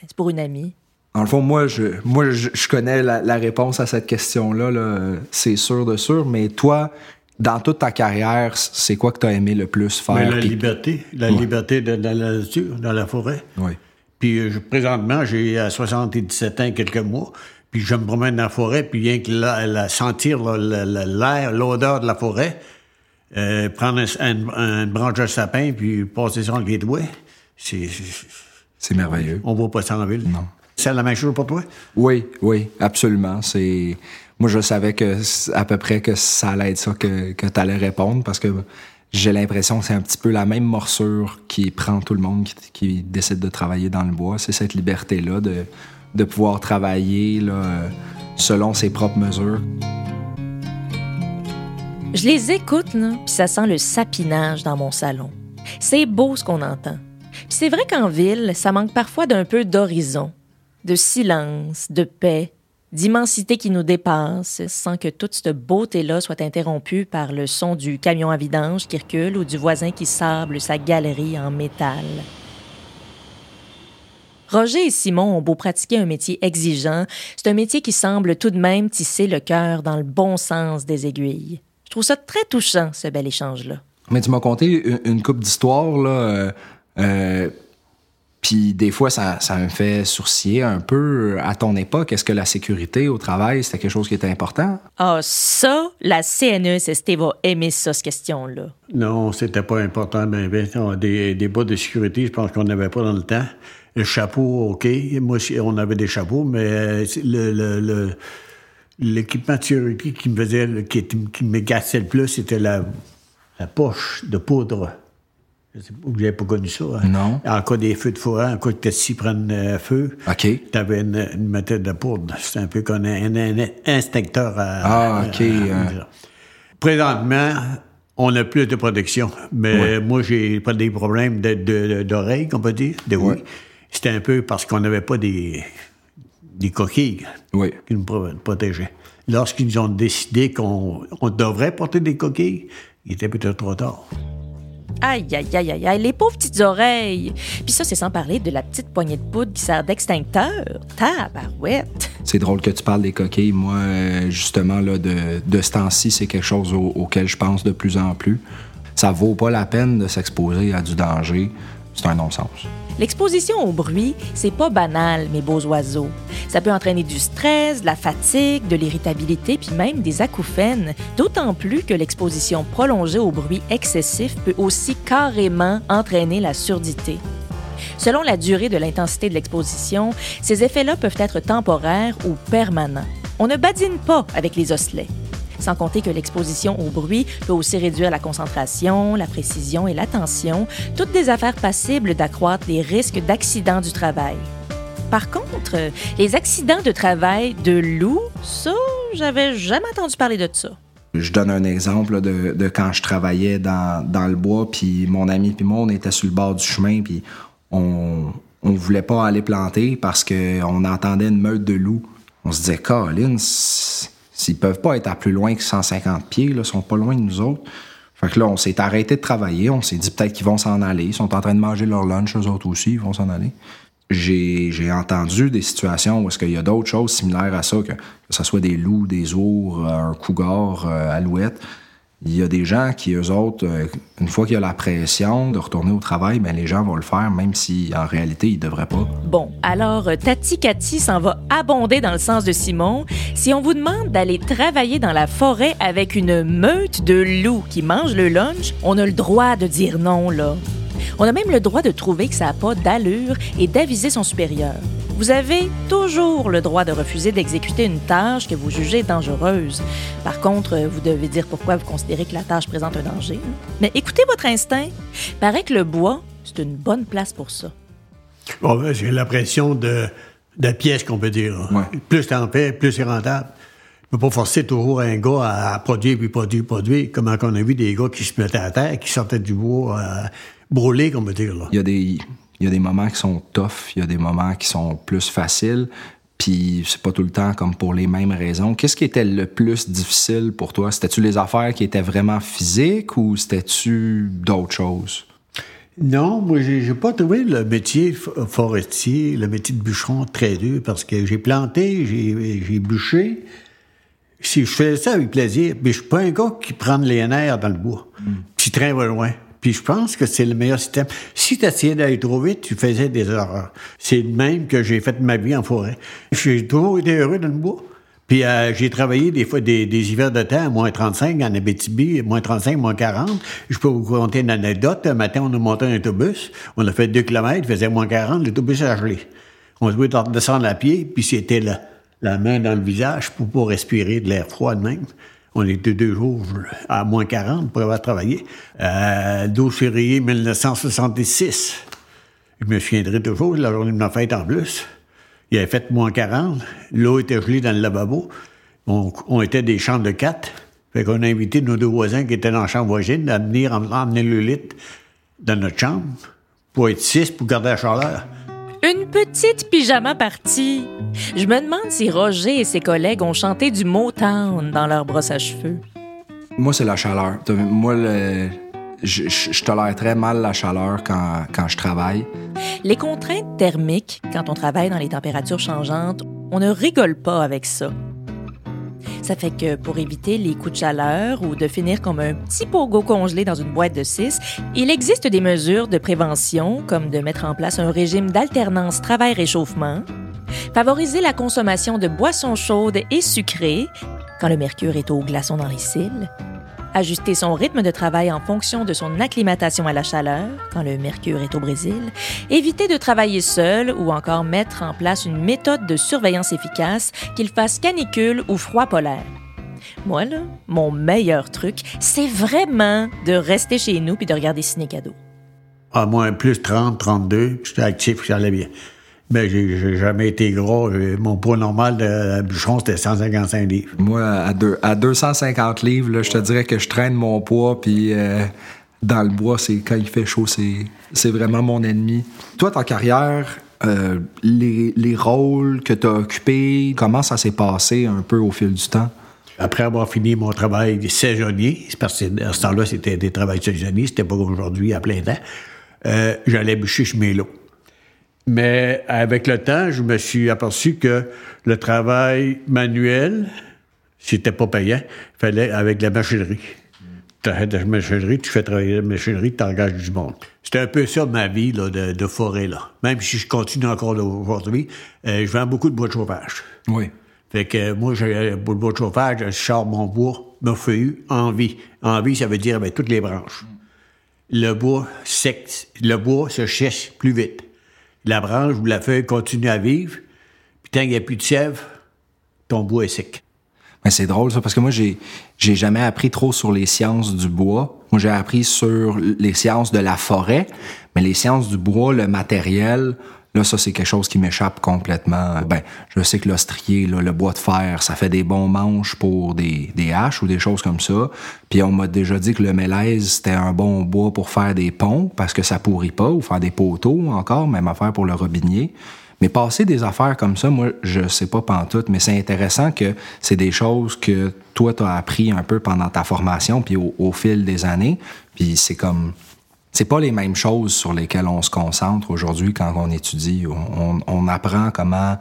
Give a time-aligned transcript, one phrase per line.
[0.00, 0.72] C'est pour une amie.
[1.16, 5.56] Dans le fond, moi, je, moi, je, connais la, réponse à cette question-là, -là, c'est
[5.56, 6.92] sûr de sûr, mais toi,
[7.40, 10.14] dans toute ta carrière, c'est quoi que tu as aimé le plus faire?
[10.14, 13.42] Mais la liberté, la liberté de, dans la nature, dans la forêt.
[13.58, 13.72] Oui.
[14.20, 17.32] Puis euh, présentement, j'ai 77 ans, quelques mois,
[17.72, 22.06] puis je me promène dans la forêt, puis rien que la, sentir l'air, l'odeur de
[22.06, 22.60] la forêt,
[23.36, 27.04] euh, prendre une branche de sapin, puis passer sur le gateway,
[27.56, 27.88] c'est...
[28.78, 29.40] C'est merveilleux.
[29.42, 30.28] On voit pas ça en ville.
[30.28, 30.44] Non.
[30.76, 31.62] C'est la même chose pour toi?
[31.96, 33.40] Oui, oui, absolument.
[33.40, 33.96] C'est
[34.38, 35.16] moi je savais que
[35.54, 38.52] à peu près que ça allait être ça que, que tu allais répondre parce que
[39.12, 42.46] j'ai l'impression que c'est un petit peu la même morsure qui prend tout le monde
[42.72, 44.36] qui, décide de travailler dans le bois.
[44.38, 45.64] C'est cette liberté-là de,
[46.14, 47.88] de pouvoir travailler là,
[48.36, 49.60] selon ses propres mesures.
[52.16, 55.30] Je les écoute, puis ça sent le sapinage dans mon salon.
[55.80, 56.96] C'est beau ce qu'on entend.
[57.30, 60.32] Puis c'est vrai qu'en ville, ça manque parfois d'un peu d'horizon
[60.86, 62.54] de silence, de paix,
[62.92, 67.98] d'immensité qui nous dépasse, sans que toute cette beauté-là soit interrompue par le son du
[67.98, 72.04] camion à vidange qui recule ou du voisin qui sable sa galerie en métal.
[74.48, 77.04] Roger et Simon ont beau pratiquer un métier exigeant,
[77.36, 80.86] c'est un métier qui semble tout de même tisser le cœur dans le bon sens
[80.86, 81.60] des aiguilles.
[81.96, 83.76] Je trouve ça très touchant, ce bel échange-là.
[84.10, 86.10] Mais tu m'as conté une, coupe d'histoires, là.
[86.10, 86.52] Euh,
[86.98, 87.48] euh,
[88.42, 91.38] puis des fois, ça, ça me fait sourciller un peu.
[91.40, 94.78] À ton époque, est-ce que la sécurité au travail, c'était quelque chose qui était important?
[94.98, 98.66] Ah, ça, la CNESST va aimer ça, cette question-là.
[98.92, 100.26] Non, c'était pas important.
[100.26, 103.46] Ben, ben, des, des bas de sécurité, je pense qu'on n'avait pas dans le temps.
[103.94, 104.86] Le chapeau, OK.
[105.18, 108.10] Moi, on avait des chapeaux, mais le, le,
[108.98, 112.84] l'équipement de sécurité qui me faisait, qui, qui me gassait le plus, c'était la,
[113.58, 114.90] la poche de poudre.
[116.02, 116.84] Vous n'avez pas connu ça.
[116.84, 117.08] Hein?
[117.08, 117.40] Non.
[117.44, 120.48] En cas des feux de forêt, en cas que tu prenne euh, feu, OK.
[120.72, 122.34] tu avais une, une, méthode de poudre.
[122.38, 125.42] C'est un peu comme un, un, instincteur à, Ah, OK.
[126.80, 127.52] Présentement,
[128.16, 129.30] on a plus de protection.
[129.52, 132.96] Mais moi, j'ai pas des problèmes d'oreilles, de, on peut dire.
[133.06, 133.36] De oui.
[133.90, 135.62] C'était un peu parce qu'on n'avait pas des,
[136.56, 138.04] des coquilles qui nous
[138.44, 138.92] protégeaient.
[139.28, 141.04] Lorsqu'ils ont décidé qu'on
[141.36, 142.68] devrait porter des coquilles,
[143.04, 144.04] il était peut-être trop tard.
[145.02, 147.32] Aïe, aïe, aïe, aïe, aïe, les pauvres petites oreilles.
[147.64, 150.64] Puis ça, c'est sans parler de la petite poignée de poudre qui sert d'extincteur.
[150.96, 152.10] Tabarouette.
[152.24, 153.52] C'est drôle que tu parles des coquilles.
[153.52, 157.72] Moi, euh, justement, là, de, de ce temps-ci, c'est quelque chose auquel je pense de
[157.72, 158.40] plus en plus.
[158.94, 161.50] Ça vaut pas la peine de s'exposer à du danger.
[161.94, 162.66] C'est un non-sens.
[162.98, 166.08] L'exposition au bruit, c'est pas banal, mes beaux oiseaux.
[166.48, 171.52] Ça peut entraîner du stress, de la fatigue, de l'irritabilité, puis même des acouphènes, d'autant
[171.52, 177.18] plus que l'exposition prolongée au bruit excessif peut aussi carrément entraîner la surdité.
[177.98, 183.06] Selon la durée de l'intensité de l'exposition, ces effets-là peuvent être temporaires ou permanents.
[183.38, 185.08] On ne badine pas avec les osselets.
[185.58, 190.66] Sans compter que l'exposition au bruit peut aussi réduire la concentration, la précision et l'attention,
[190.96, 194.36] toutes des affaires passibles d'accroître les risques d'accidents du travail.
[195.10, 195.76] Par contre,
[196.18, 198.74] les accidents de travail de loups, ça,
[199.14, 200.70] j'avais jamais entendu parler de ça.
[201.14, 205.64] Je donne un exemple de, quand je travaillais dans, le bois, puis mon ami puis
[205.64, 207.22] moi, on était sur le bord du chemin, puis
[207.70, 212.02] on, on voulait pas aller planter parce qu'on entendait une meute de loups.
[212.44, 213.36] On se disait, Colin,
[214.36, 217.20] S'ils peuvent pas être à plus loin que 150 pieds, là, sont pas loin de
[217.20, 217.62] nous autres.
[218.14, 219.70] Fait que là, on s'est arrêté de travailler.
[219.70, 221.04] On s'est dit peut-être qu'ils vont s'en aller.
[221.04, 223.50] Ils sont en train de manger leur lunch, eux autres aussi, ils vont s'en aller.
[224.10, 227.92] J'ai entendu des situations où est-ce qu'il y a d'autres choses similaires à ça, que,
[228.28, 231.60] ce soit des loups, des ours, un cougar, euh, alouette
[232.26, 233.86] il y a des gens qui, eux autres, euh,
[234.20, 236.96] une fois qu'il y a la pression de retourner au travail, ben, les gens vont
[236.96, 239.06] le faire, même si en réalité, ils ne devraient pas.
[239.24, 243.06] Bon, alors euh, Tati Cathy s'en va abonder dans le sens de Simon.
[243.34, 247.82] Si on vous demande d'aller travailler dans la forêt avec une meute de loups qui
[247.82, 250.54] mangent le lunch, on a le droit de dire non, là.
[251.18, 254.24] On a même le droit de trouver que ça n'a pas d'allure et d'aviser son
[254.24, 254.74] supérieur.
[255.18, 259.82] Vous avez toujours le droit de refuser d'exécuter une tâche que vous jugez dangereuse.
[260.22, 263.40] Par contre, vous devez dire pourquoi vous considérez que la tâche présente un danger.
[263.80, 264.88] Mais écoutez votre instinct.
[265.40, 267.72] Paraît que le bois, c'est une bonne place pour ça.
[268.60, 270.06] Bon, ben, j'ai l'impression de,
[270.58, 271.54] de pièce qu'on peut dire.
[272.08, 273.48] Plus t'en fais, plus c'est rentable.
[274.12, 277.10] ne peut pas forcer toujours un gars à, produire, puis produire, produire.
[277.12, 279.98] Comme on a vu des gars qui se mettaient à terre, qui sortaient du bois
[279.98, 280.26] euh,
[280.70, 281.54] brûlé, qu'on peut dire.
[281.54, 281.68] Là.
[281.72, 282.18] Il y a des
[282.60, 284.96] il y a des moments qui sont tough, il y a des moments qui sont
[284.96, 285.88] plus faciles,
[286.38, 288.74] puis c'est pas tout le temps comme pour les mêmes raisons.
[288.74, 290.90] Qu'est-ce qui était le plus difficile pour toi?
[290.90, 295.26] C'était-tu les affaires qui étaient vraiment physiques ou c'était-tu d'autres choses?
[295.98, 301.04] Non, moi, j'ai pas trouvé le métier forestier, le métier de bûcheron très dur parce
[301.04, 303.44] que j'ai planté, j'ai bûché.
[304.40, 307.26] Si je fais ça avec plaisir, mais je suis pas un gars qui prend les
[307.26, 308.06] nerfs dans le bois.
[308.20, 308.32] Mm.
[308.56, 309.32] Puis train va loin.
[309.66, 311.06] Puis je pense que c'est le meilleur système.
[311.34, 313.72] Si tu essayais d'aller trop vite, tu faisais des erreurs.
[313.98, 315.98] C'est le même que j'ai fait ma vie en forêt.
[316.30, 317.82] J'ai toujours été heureux dans le bois.
[318.28, 322.22] Puis euh, j'ai travaillé des fois des, hivers de temps à moins 35 en Abitibi,
[322.22, 323.28] moins 35, moins 40.
[323.68, 325.04] Je peux vous raconter une anecdote.
[325.04, 326.52] Un matin, on a monté un autobus.
[326.76, 329.18] On a fait deux kilomètres, il faisait moins 40, l'autobus a gelé.
[329.80, 331.80] On se de descendre à pied, puis c'était la,
[332.22, 335.06] la main dans le visage pour pas respirer de l'air froid de même.
[335.58, 336.44] On était deux jours
[336.86, 338.44] à moins 40 pour avoir travaillé.
[338.78, 341.82] Euh, 12 février 1966.
[342.60, 344.84] Je me souviendrai toujours, la journée de ma fête en plus.
[345.50, 346.60] Il avait fait moins 40.
[346.92, 348.28] L'eau était gelée dans le lavabo.
[348.86, 350.50] On, était des chambres de quatre.
[350.92, 353.72] Fait qu'on a invité nos deux voisins qui étaient dans la chambre voisine à venir
[353.72, 354.60] emmener le lit
[355.38, 356.04] dans notre chambre
[356.74, 358.26] pour être six pour garder la chaleur.
[358.88, 360.86] Une petite pyjama partie.
[361.34, 365.32] Je me demande si Roger et ses collègues ont chanté du Motown dans leur brosse
[365.32, 365.80] à cheveux.
[366.56, 367.38] Moi, c'est la chaleur.
[367.48, 367.96] Moi,
[369.02, 372.24] je, je, tolère très mal la chaleur quand, quand je travaille.
[372.84, 376.22] Les contraintes thermiques, quand on travaille dans les températures changeantes,
[376.52, 377.90] on ne rigole pas avec ça.
[379.22, 382.66] Ça fait que pour éviter les coups de chaleur ou de finir comme un petit
[382.66, 384.38] pogo congelé dans une boîte de 6,
[384.74, 390.02] il existe des mesures de prévention comme de mettre en place un régime d'alternance travail-réchauffement,
[390.74, 393.86] favoriser la consommation de boissons chaudes et sucrées
[394.40, 396.30] quand le mercure est au glaçon dans les cils,
[396.96, 400.96] ajuster son rythme de travail en fonction de son acclimatation à la chaleur, quand le
[400.96, 402.00] mercure est au Brésil,
[402.48, 407.50] éviter de travailler seul ou encore mettre en place une méthode de surveillance efficace, qu'il
[407.50, 409.24] fasse canicule ou froid polaire.
[410.06, 414.86] Moi, là, mon meilleur truc, c'est vraiment de rester chez nous puis de regarder ciné
[414.86, 415.12] cadeau.
[415.92, 418.68] À moins plus 30, 32, j'étais actif, j'allais bien.
[419.28, 420.88] Ben, j'ai jamais été gros.
[420.88, 423.90] Euh, mon poids normal de bûcheron, c'était 155 livres.
[423.98, 427.80] Moi, à, deux, à 250 livres, là, je te dirais que je traîne mon poids,
[427.80, 428.44] puis euh,
[429.02, 432.24] dans le bois, c'est quand il fait chaud, c'est vraiment mon ennemi.
[432.56, 438.06] Toi, ta carrière, euh, les, les, rôles que tu as occupés, comment ça s'est passé
[438.06, 439.10] un peu au fil du temps?
[439.58, 443.60] Après avoir fini mon travail de saisonnier, parce que à ce temps-là, c'était des travails
[443.60, 445.38] saisonniers, c'était pas comme aujourd'hui à plein temps,
[446.46, 447.48] j'allais bûcher chez Mélo.
[448.46, 451.24] Mais avec le temps, je me suis aperçu que
[451.64, 453.48] le travail manuel,
[454.20, 455.00] c'était pas payant.
[455.38, 456.60] Fallait avec la machinerie.
[457.42, 460.34] Tu as de la machinerie, tu fais travailler la machinerie, tu engages du monde.
[460.62, 462.68] C'était un peu ça ma vie là, de, forêt.
[462.68, 462.92] Là.
[463.02, 464.86] Même si je continue encore aujourd'hui,
[465.26, 466.62] euh, je vends beaucoup de bois de chauffage.
[466.86, 467.10] Oui.
[467.50, 471.50] Fait que moi, j'ai le bois de chauffage, je sors mon bois, me feuille en
[471.50, 471.78] vie.
[472.02, 473.64] En vie, ça veut dire avec toutes les branches.
[474.50, 477.66] Le bois sec, le bois se cherche plus vite
[478.26, 480.16] la branche ou la feuille continue à vivre,
[480.82, 481.80] puis tant qu'il n'y a plus de sève,
[482.68, 483.42] ton bois est sec.
[484.04, 485.18] Mais c'est drôle ça, parce que moi, j'ai,
[485.58, 488.00] j'ai jamais appris trop sur les sciences du bois.
[488.12, 490.66] Moi, j'ai appris sur les sciences de la forêt,
[491.14, 493.16] mais les sciences du bois, le matériel,
[493.56, 495.62] Là, ça, c'est quelque chose qui m'échappe complètement.
[495.66, 495.80] Ben,
[496.14, 499.94] je sais que l'ostrier, le bois de fer, ça fait des bons manches pour des,
[500.14, 501.30] haches ou des choses comme ça.
[501.70, 504.90] Puis on m'a déjà dit que le mélèze, c'était un bon bois pour faire des
[504.90, 508.34] ponts parce que ça pourrit pas ou faire des poteaux encore, même affaire pour le
[508.34, 508.92] robinier.
[509.40, 513.14] Mais passer des affaires comme ça, moi, je sais pas pantoute, mais c'est intéressant que
[513.40, 517.14] c'est des choses que toi, tu as appris un peu pendant ta formation, puis au,
[517.18, 518.18] au fil des années.
[518.54, 519.32] Puis c'est comme,
[519.96, 523.64] c'est pas les mêmes choses sur lesquelles on se concentre aujourd'hui quand on étudie.
[523.66, 525.38] On, apprend comment